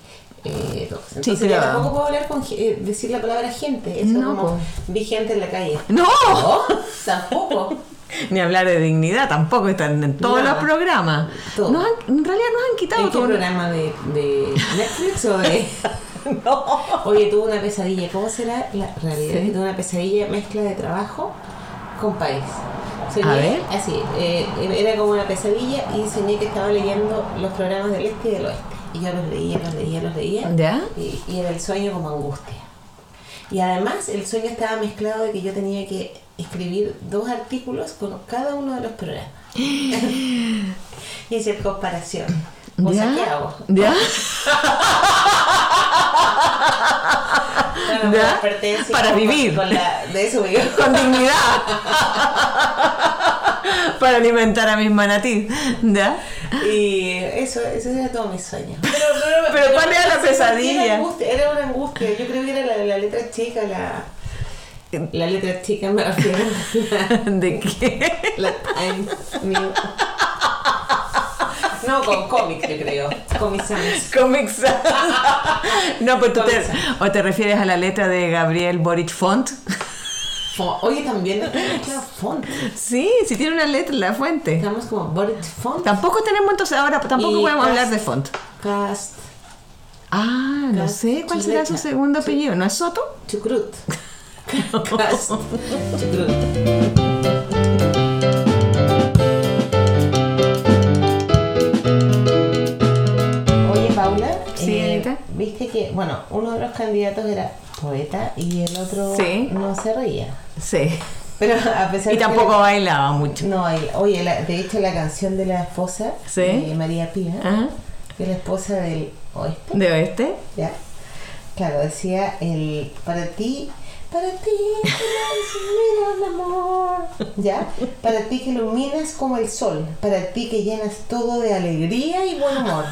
Eh. 0.46 0.90
Entonces 1.16 1.50
yo 1.50 1.58
tampoco 1.58 1.94
puedo 1.96 2.06
hablar 2.08 2.28
con 2.28 2.44
eh, 2.52 2.80
decir 2.82 3.12
la 3.12 3.22
palabra 3.22 3.50
gente. 3.52 4.02
Eso 4.02 4.14
No, 4.20 4.32
es 4.34 4.40
como 4.40 4.60
vi 4.88 5.04
gente 5.04 5.34
en 5.34 5.40
la 5.42 5.50
calle. 5.50 5.78
¡No! 5.90 6.04
No, 6.04 6.60
tampoco. 7.06 7.74
Ni 8.30 8.40
hablar 8.40 8.66
de 8.68 8.80
dignidad, 8.80 9.28
tampoco 9.28 9.68
están 9.68 10.02
en 10.04 10.16
todos 10.18 10.42
Nada. 10.42 10.56
los 10.56 10.64
programas. 10.64 11.28
Todo. 11.56 11.72
Nos 11.72 11.84
han- 11.86 11.92
en 12.18 12.24
realidad 12.24 12.48
nos 12.54 12.62
han 12.72 12.78
quitado 12.78 13.04
¿En 13.06 13.12
todo. 13.12 13.26
programa 13.28 13.72
de, 13.72 13.94
de 14.14 14.54
Netflix 14.78 15.26
o 15.26 15.38
de.? 15.40 15.66
Oye, 17.06 17.26
tuve 17.28 17.52
una 17.52 17.62
pesadilla. 17.62 18.10
¿Cómo 18.12 18.30
será 18.30 18.70
la 18.74 18.94
realidad? 19.02 19.42
Sí. 19.42 19.52
Tuve 19.52 19.62
una 19.64 19.76
pesadilla 19.76 20.28
mezcla 20.28 20.62
de 20.62 20.76
trabajo 20.76 21.34
con 22.02 22.14
país. 22.16 22.44
A 23.24 23.34
ver. 23.36 23.62
así, 23.72 23.94
eh, 24.18 24.46
era 24.78 24.98
como 24.98 25.12
una 25.12 25.26
pesadilla 25.26 25.86
y 25.96 26.10
soñé 26.10 26.38
que 26.38 26.48
estaba 26.48 26.68
leyendo 26.68 27.24
los 27.40 27.54
programas 27.54 27.92
del 27.92 28.08
este 28.08 28.30
y 28.30 28.32
del 28.32 28.46
oeste. 28.48 28.75
Y 28.96 29.04
yo 29.04 29.14
los 29.14 29.28
leía, 29.28 29.60
los 29.60 29.74
leía, 29.74 30.02
los 30.02 30.16
leía. 30.16 30.56
¿Ya? 30.56 30.82
Y, 30.98 31.20
y 31.28 31.40
era 31.40 31.50
el 31.50 31.60
sueño 31.60 31.92
como 31.92 32.10
angustia. 32.10 32.56
Y 33.52 33.60
además 33.60 34.10
el 34.10 34.26
sueño 34.26 34.46
estaba 34.46 34.78
mezclado 34.78 35.24
de 35.24 35.32
que 35.32 35.42
yo 35.42 35.54
tenía 35.54 35.88
que 35.88 36.20
escribir 36.38 36.96
dos 37.10 37.30
artículos 37.30 37.92
con 37.94 38.18
cada 38.28 38.56
uno 38.56 38.76
de 38.76 38.82
los 38.82 38.92
programas. 38.94 39.30
y 39.56 40.76
hacer 41.38 41.62
comparación. 41.62 42.28
O 42.84 42.94
sea, 42.94 43.14
¿qué 43.16 43.24
hago? 43.24 43.56
¿Ya? 43.68 43.94
Bueno, 47.88 48.18
¿Ya? 48.18 48.42
Para 48.92 49.14
vivir. 49.14 49.56
Con 49.56 49.74
la, 49.74 50.06
de 50.12 50.28
eso. 50.28 50.44
Con 50.78 50.94
dignidad. 50.94 51.34
Para 54.06 54.18
alimentar 54.18 54.70
a 54.70 54.78
mis 54.78 54.92
manatís. 54.92 55.52
¿Ya? 55.82 56.20
Y 56.64 57.10
eso, 57.10 57.60
eso 57.62 57.90
era 57.90 58.12
todo 58.12 58.28
mi 58.28 58.38
sueño. 58.38 58.78
Pero, 58.84 59.06
Pero 59.52 59.74
¿cuál 59.74 59.92
era 59.92 60.08
la 60.08 60.22
pesadilla? 60.22 60.86
Era, 60.86 60.96
angustia, 60.98 61.28
era 61.28 61.50
una 61.50 61.64
angustia. 61.64 62.10
Yo 62.12 62.28
creo 62.28 62.46
que 62.46 62.52
era 62.52 62.66
la, 62.68 62.86
la 62.86 62.98
letra 63.00 63.32
chica, 63.32 63.64
la. 63.64 64.04
La 65.12 65.26
letra 65.26 65.60
chica 65.64 65.90
me 65.90 66.04
refiero. 66.04 66.38
¿De 67.26 67.60
qué? 67.60 68.14
La 68.38 68.54
Times 68.54 69.44
New. 69.44 69.72
No, 71.88 72.04
con 72.04 72.28
cómics, 72.28 72.70
yo 72.70 72.78
creo. 72.78 73.10
Comic 73.40 73.66
Sans. 73.66 74.12
Comic 74.16 74.50
Sans. 74.50 74.76
No, 76.00 76.20
pues 76.20 76.32
tú 76.32 76.42
te, 76.42 76.62
o 77.00 77.12
te 77.12 77.24
refieres 77.24 77.58
a 77.58 77.66
la 77.66 77.76
letra 77.76 78.08
de 78.08 78.30
Gabriel 78.30 78.78
Boric 78.78 79.10
Font. 79.10 79.50
Oye, 80.58 81.02
también 81.04 81.40
claro, 81.86 82.02
font. 82.02 82.46
Sí, 82.76 83.12
sí 83.28 83.36
tiene 83.36 83.56
una 83.56 83.66
letra, 83.66 83.94
la 83.96 84.14
fuente. 84.14 84.56
Estamos 84.56 84.86
como 84.86 85.06
Boric 85.06 85.44
Font. 85.44 85.84
Tampoco 85.84 86.22
tenemos 86.24 86.52
entonces 86.52 86.78
ahora, 86.78 87.00
tampoco 87.02 87.38
Y 87.40 87.42
podemos 87.42 87.68
hablar 87.68 87.90
de 87.90 88.00
Font. 88.00 88.30
Cast. 88.64 89.14
Ah, 90.12 90.70
no 90.72 90.84
Cast 90.84 90.98
sé 91.02 91.24
cuál 91.28 91.42
será 91.42 91.66
su 91.66 91.78
segundo 91.78 92.20
apellido. 92.20 92.56
¿No 92.56 92.66
es 92.66 92.74
Soto? 92.74 93.02
Chucrut. 93.28 93.74
Cast. 94.98 95.32
Chucrut. 96.00 97.36
Oye, 103.74 103.90
Paula. 103.94 104.40
Sí, 104.56 104.78
eh. 104.78 105.18
Viste 105.36 105.68
que, 105.68 105.92
bueno, 105.94 106.20
uno 106.30 106.52
de 106.52 106.60
los 106.60 106.72
candidatos 106.72 107.26
era 107.26 107.52
poeta 107.82 108.32
y 108.38 108.62
el 108.62 108.78
otro 108.78 109.16
Sí. 109.16 109.50
no 109.52 109.76
se 109.76 109.94
reía. 109.94 110.34
Sí. 110.62 110.90
Pero 111.38 111.56
a 111.56 111.90
pesar 111.92 112.14
Y 112.14 112.16
de 112.16 112.22
que- 112.22 112.26
tampoco 112.26 112.60
bailaba 112.60 113.12
mucho. 113.12 113.46
No, 113.46 113.66
oye, 113.96 114.24
la- 114.24 114.42
de 114.44 114.60
hecho 114.60 114.80
la 114.80 114.94
canción 114.94 115.36
de 115.38 115.46
la 115.46 115.64
esposa 115.64 116.14
Sí. 116.28 116.42
de 116.42 116.74
María 116.76 117.12
Pía, 117.12 117.34
Ajá. 117.44 117.68
que 118.16 118.24
es 118.24 118.30
la 118.30 118.36
esposa 118.36 118.76
del 118.76 119.12
oeste, 119.34 119.78
¿De 119.78 119.92
oeste? 119.92 120.36
¿ya? 120.56 120.72
Claro, 121.58 121.80
decía 121.80 122.36
el 122.40 122.92
para 123.04 123.26
ti, 123.28 123.70
para 124.12 124.30
ti 124.30 124.52
que 124.84 126.24
el 126.24 126.34
amor, 126.34 127.00
¿ya? 127.38 127.68
Para 128.02 128.20
ti 128.30 128.40
que 128.40 128.52
iluminas 128.52 129.12
como 129.12 129.38
el 129.38 129.50
sol, 129.50 129.86
para 130.02 130.28
ti 130.34 130.50
que 130.50 130.64
llenas 130.64 130.94
todo 131.10 131.40
de 131.42 131.54
alegría 131.54 132.26
y 132.26 132.40
buen 132.40 132.58
humor. 132.58 132.86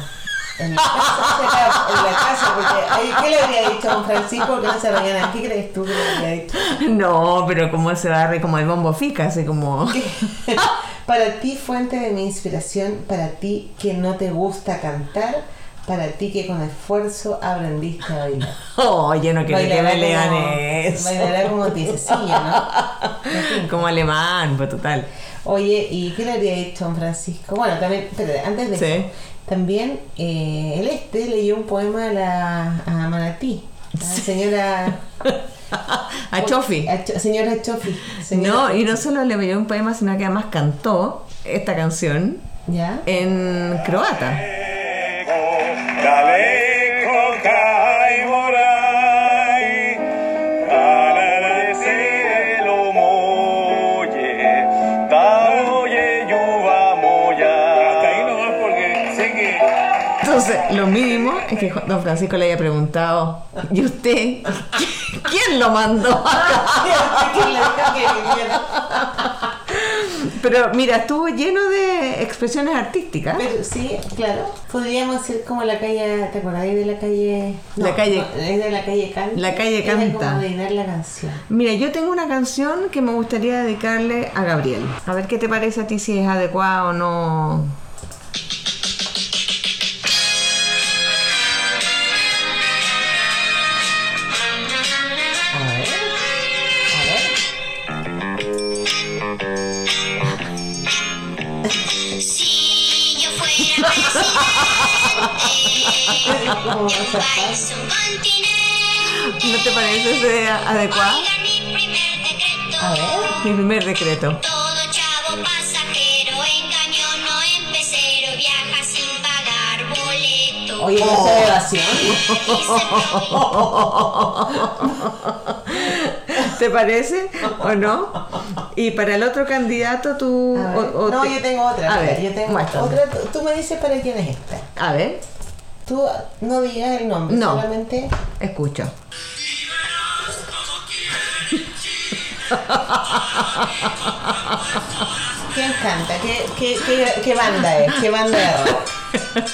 En 0.58 0.74
la 0.74 0.82
casa, 0.82 1.86
en 1.90 2.04
la 2.04 2.12
casa, 2.12 2.54
porque 2.54 3.12
¿qué 3.22 3.30
le 3.30 3.40
habría 3.42 3.70
dicho 3.70 3.90
a 3.90 3.94
don 3.94 4.04
Francisco 4.04 4.60
que 4.60 4.66
no 4.68 4.80
se 4.80 4.92
reían? 4.92 5.32
¿Qué 5.32 5.42
crees 5.44 5.72
tú 5.72 5.84
que 5.84 5.90
le 5.92 6.08
habría 6.10 6.30
dicho? 6.44 6.56
No, 6.90 7.44
pero 7.48 7.70
como 7.72 7.94
se 7.96 8.08
va 8.08 8.22
a 8.22 8.26
re 8.28 8.40
como 8.40 8.58
el 8.58 8.66
bombo 8.66 8.92
fica, 8.92 9.26
así 9.26 9.44
como. 9.44 9.88
Para 11.06 11.34
ti, 11.40 11.56
fuente 11.56 11.96
de 11.98 12.10
mi 12.12 12.24
inspiración, 12.24 13.04
para 13.06 13.28
ti 13.28 13.72
que 13.78 13.92
no 13.92 14.14
te 14.14 14.30
gusta 14.30 14.80
cantar, 14.80 15.42
para 15.86 16.06
ti 16.06 16.32
que 16.32 16.46
con 16.46 16.62
esfuerzo 16.62 17.38
aprendiste 17.42 18.10
a 18.10 18.20
bailar. 18.20 18.54
Oye, 18.76 19.34
no 19.34 19.44
quiero 19.44 19.60
que 19.68 19.82
me 19.82 19.96
lean 19.96 20.32
eso. 20.34 21.04
bailará 21.04 21.48
como 21.50 21.66
tiesecilla, 21.72 22.40
¿no? 22.40 23.30
En 23.30 23.42
fin. 23.60 23.68
Como 23.68 23.86
alemán, 23.86 24.56
pues 24.56 24.70
total. 24.70 25.04
Oye, 25.44 25.88
¿y 25.90 26.12
qué 26.12 26.24
le 26.24 26.32
habría 26.32 26.54
dicho 26.54 26.86
don 26.86 26.96
Francisco? 26.96 27.54
Bueno, 27.56 27.76
también, 27.78 28.04
espérate, 28.10 28.40
antes 28.40 28.70
de 28.70 28.78
Sí. 28.78 28.84
eso, 28.84 29.04
también 29.48 30.00
eh, 30.16 30.76
el 30.78 30.88
este 30.88 31.26
leyó 31.26 31.56
un 31.56 31.64
poema 31.64 32.08
a 32.08 32.12
la 32.12 32.62
a 32.86 33.08
Manatí, 33.08 33.64
a 33.94 33.98
la 34.04 34.04
señora... 34.14 34.98
A 36.30 36.44
Chofi. 36.44 36.86
a 36.86 37.02
Cho- 37.04 37.18
señora 37.18 37.60
Chofi. 37.60 37.98
señora 38.22 38.48
No, 38.54 38.74
y 38.76 38.84
no 38.84 38.96
solo 38.96 39.24
le 39.24 39.36
leyó 39.36 39.58
un 39.58 39.66
poema, 39.66 39.92
sino 39.94 40.16
que 40.16 40.24
además 40.24 40.44
cantó 40.50 41.26
esta 41.44 41.74
canción 41.74 42.38
¿Ya? 42.68 43.00
en 43.06 43.76
croata. 43.84 44.38
Dale 46.04 46.63
lo 60.84 60.90
mínimo 60.92 61.32
es 61.50 61.58
que 61.58 61.72
don 61.86 62.02
Francisco 62.02 62.36
le 62.36 62.46
haya 62.46 62.56
preguntado, 62.58 63.42
¿y 63.72 63.84
usted? 63.84 64.38
¿Quién 65.30 65.58
lo 65.58 65.70
mandó? 65.70 66.22
Pero 70.42 70.70
mira, 70.74 70.96
estuvo 70.96 71.28
lleno 71.28 71.62
de 71.70 72.22
expresiones 72.22 72.74
artísticas. 72.74 73.36
Pero 73.38 73.64
sí, 73.64 73.96
claro. 74.14 74.46
Podríamos 74.70 75.22
ser 75.24 75.42
como 75.44 75.64
la 75.64 75.78
calle, 75.78 76.28
¿te 76.32 76.38
acordás 76.38 76.62
de 76.62 76.84
la 76.84 76.98
calle? 76.98 77.54
La 77.76 77.94
calle- 77.96 78.24
es 78.38 78.58
de 78.62 78.70
la 78.70 78.84
calle 78.84 79.10
Canta. 79.12 79.40
La 79.40 79.54
calle 79.54 79.84
como 79.84 80.18
Canta. 80.18 80.36
adivinar 80.36 80.70
la 80.72 80.84
canción. 80.86 81.32
Mira, 81.48 81.72
yo 81.72 81.92
tengo 81.92 82.10
una 82.10 82.28
canción 82.28 82.90
que 82.90 83.00
me 83.00 83.12
gustaría 83.12 83.62
dedicarle 83.62 84.30
a 84.34 84.42
Gabriel. 84.44 84.84
A 85.06 85.14
ver 85.14 85.26
qué 85.26 85.38
te 85.38 85.48
parece 85.48 85.80
a 85.80 85.86
ti 85.86 85.98
si 85.98 86.18
es 86.18 86.28
adecuado 86.28 86.90
o 86.90 86.92
no. 86.92 87.64
¿No 106.84 106.90
te 109.62 109.70
parece 109.70 110.16
ese 110.16 110.48
adecuado? 110.50 111.18
oiga 111.18 111.30
mi 111.42 111.60
primer 111.74 112.22
decreto. 112.22 112.76
A 112.82 112.90
ver. 112.92 113.00
Mi 113.44 113.52
primer 113.54 113.84
decreto. 113.84 114.38
Oye, 120.82 121.02
¿no 121.02 121.12
es 121.12 121.18
evasión? 121.48 121.84
¿Te 126.58 126.68
parece 126.70 127.30
o 127.60 127.70
no? 127.74 128.28
Y 128.76 128.90
para 128.90 129.14
el 129.14 129.22
otro 129.22 129.46
candidato 129.46 130.16
tú... 130.18 130.56
A 130.58 130.72
ver. 130.72 130.78
o- 130.94 131.06
o 131.06 131.10
no, 131.10 131.22
te- 131.22 131.34
yo 131.34 131.40
tengo 131.42 131.64
otra. 131.66 131.94
A 131.94 131.98
ver, 132.00 132.20
yo 132.22 132.30
tengo 132.34 132.48
muéstrame. 132.52 132.86
otra. 132.86 133.04
Tú 133.32 133.42
me 133.42 133.54
dices 133.54 133.78
para 133.80 133.98
quién 134.00 134.18
es 134.18 134.28
esta. 134.30 134.60
A 134.76 134.92
ver, 134.92 135.20
Tú 135.86 136.02
no 136.40 136.60
digas 136.62 137.00
el 137.00 137.08
nombre, 137.08 137.36
No. 137.36 137.50
solamente. 137.56 138.08
escucho. 138.40 138.90
¿Quién 145.54 145.72
canta? 145.82 146.18
¿Qué, 146.20 146.46
qué, 146.58 146.76
qué, 146.84 147.12
qué 147.22 147.34
banda 147.34 147.78
es? 147.78 147.94
¿Qué 147.94 148.10
banda 148.10 148.64
rock? 148.64 149.44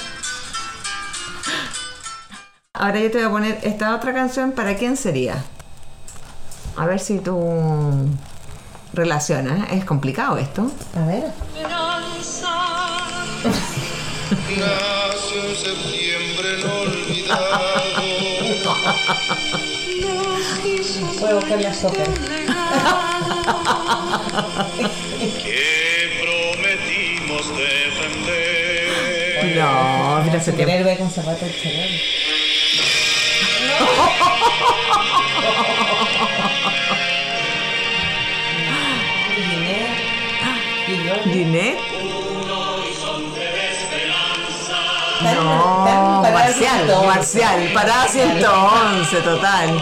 Ahora 2.73 2.99
yo 2.99 3.11
te 3.11 3.17
voy 3.19 3.27
a 3.27 3.29
poner 3.29 3.59
esta 3.63 3.95
otra 3.95 4.13
canción. 4.13 4.53
¿Para 4.53 4.75
quién 4.75 4.97
sería? 4.97 5.43
A 6.75 6.85
ver 6.85 6.99
si 6.99 7.19
tú 7.19 8.07
relacionas. 8.93 9.71
Es 9.71 9.85
complicado 9.85 10.37
esto. 10.37 10.71
A 10.95 11.05
ver. 11.05 11.25
Voy 21.19 21.29
a 21.29 21.33
buscar 21.35 21.61
la 21.61 21.73
sopa. 21.73 22.03
Que 25.43 26.09
prometimos 26.21 27.43
defender. 27.57 28.91
No, 29.55 30.21
mira 30.23 30.37
ese 30.37 30.51
tiempo. 30.53 30.83
Ver 30.83 30.97
con 30.97 31.11
zapatos 31.11 31.41
de 31.47 31.53
chanel. 31.61 32.01
¿Dinet? 39.45 39.89
Tan- 40.39 40.59
No, 45.35 46.23
111. 46.25 47.07
Marcial, 47.07 47.71
parada 47.73 48.07
111, 48.07 49.21
total. 49.21 49.81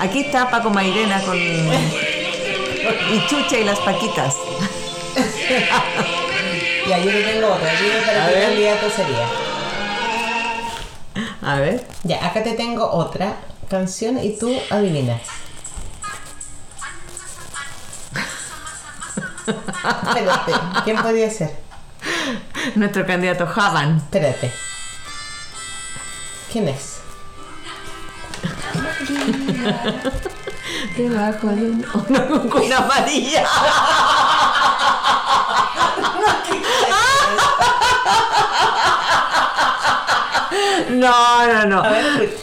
Aquí 0.00 0.20
está 0.20 0.50
Paco 0.50 0.70
Mairena 0.70 1.20
con. 1.22 1.36
Y 1.36 3.26
Chucha 3.28 3.58
y 3.58 3.64
las 3.64 3.78
Paquitas. 3.80 4.34
Ya, 6.88 6.98
yo 6.98 7.10
le 7.10 7.22
tengo 7.22 7.48
otra. 7.52 7.70
Dime 7.72 8.00
para 8.06 8.24
A 8.24 8.28
qué 8.28 8.34
ver. 8.34 8.44
candidato 8.48 8.90
sería. 8.90 9.26
A 11.42 11.56
ver. 11.56 11.86
Ya, 12.04 12.24
acá 12.26 12.42
te 12.42 12.52
tengo 12.52 12.90
otra 12.90 13.36
canción 13.68 14.22
y 14.22 14.36
tú 14.38 14.54
adivinas. 14.70 15.20
Espérate, 19.48 20.52
¿quién 20.84 20.96
podría 20.98 21.30
ser? 21.30 21.56
Nuestro 22.74 23.06
candidato 23.06 23.46
Javan. 23.46 23.96
Espérate. 23.96 24.52
¿Quién 26.50 26.68
es? 26.68 26.98
Debajo 30.96 31.48
de 31.48 31.62
un- 31.62 31.86
una 32.54 32.78
amarilla. 32.78 33.44
No, 40.90 41.46
no, 41.46 41.66
no. 41.66 41.80
A 41.84 41.88
ver. 41.90 42.36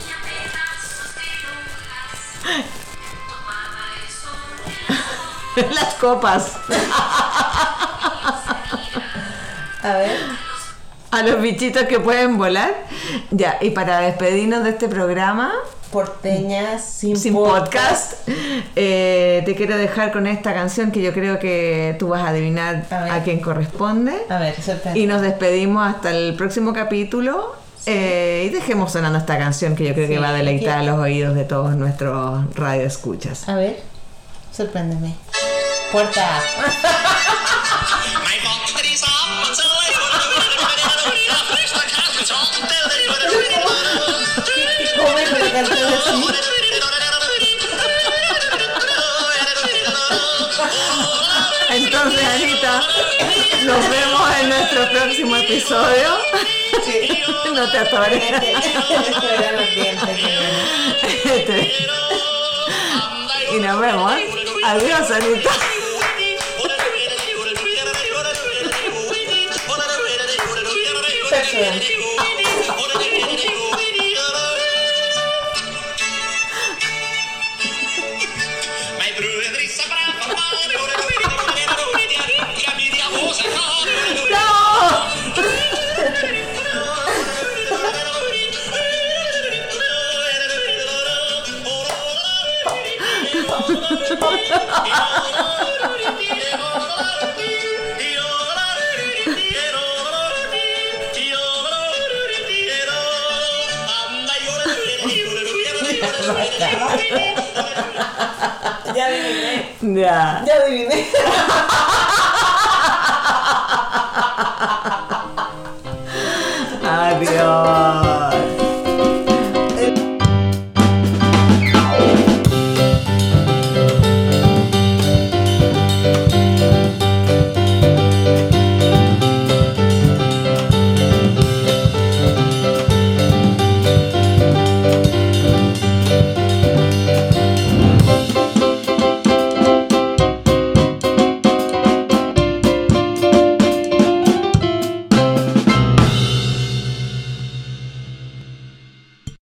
Las 5.73 5.93
copas. 5.95 6.57
A 9.83 9.87
ver. 9.93 10.44
A 11.15 11.21
los 11.23 11.41
bichitos 11.41 11.83
que 11.83 11.99
pueden 11.99 12.37
volar. 12.37 12.73
Ya, 13.31 13.57
y 13.61 13.69
para 13.71 13.99
despedirnos 14.01 14.63
de 14.63 14.71
este 14.71 14.87
programa, 14.87 15.53
Porteñas 15.91 16.83
sin, 16.83 17.15
sin 17.15 17.33
podcast, 17.33 18.27
eh, 18.75 19.41
te 19.45 19.55
quiero 19.55 19.77
dejar 19.77 20.11
con 20.11 20.27
esta 20.27 20.53
canción 20.53 20.91
que 20.91 21.01
yo 21.01 21.13
creo 21.13 21.39
que 21.39 21.95
tú 21.99 22.09
vas 22.09 22.21
a 22.23 22.29
adivinar 22.29 22.85
A 22.91 23.15
a, 23.15 23.23
quién 23.23 23.39
corresponde. 23.39 24.13
A 24.29 24.39
ver, 24.39 24.61
sorprende. 24.61 24.99
Y 24.99 25.05
nos 25.07 25.21
despedimos 25.21 25.87
hasta 25.87 26.11
el 26.11 26.35
próximo 26.35 26.73
capítulo. 26.73 27.55
eh, 27.85 28.47
y 28.47 28.49
dejemos 28.49 28.91
sonando 28.91 29.19
esta 29.19 29.37
canción 29.37 29.75
que 29.75 29.85
yo 29.85 29.93
creo 29.93 30.07
que 30.09 30.19
va 30.19 30.29
a 30.29 30.33
deleitar 30.33 30.81
que- 30.81 30.87
los 30.87 30.97
oídos 30.99 31.33
de 31.35 31.45
todos 31.45 31.75
nuestros 31.77 32.53
radioescuchas. 32.55 33.47
A 33.47 33.55
ver, 33.55 33.79
sorpréndeme. 34.51 35.13
Puerta 35.91 36.25
cantar 45.55 45.93
así. 45.93 46.25
Entonces, 51.69 52.23
Anita, 52.25 52.81
nos 53.63 53.89
vemos 53.89 54.35
en 54.41 54.49
nuestro 54.49 54.89
próximo 54.89 55.35
episodio. 55.37 56.17
no 57.53 57.71
te 57.71 57.77
atores. 57.77 58.23
Este 58.23 58.65
es 59.45 59.75
bien. 59.75 59.97
Este. 61.23 61.71
y 63.51 63.59
nos 63.59 63.79
vemos. 63.79 64.13
Adiós, 64.63 65.11
Anita. 65.11 65.51
Personal. 71.29 72.04
Ya 108.95 109.05
adiviné. 109.11 109.53
Ya. 109.81 110.19
Ya 110.47 110.53
adiviné. 110.63 110.97
Adiós. 116.85 118.34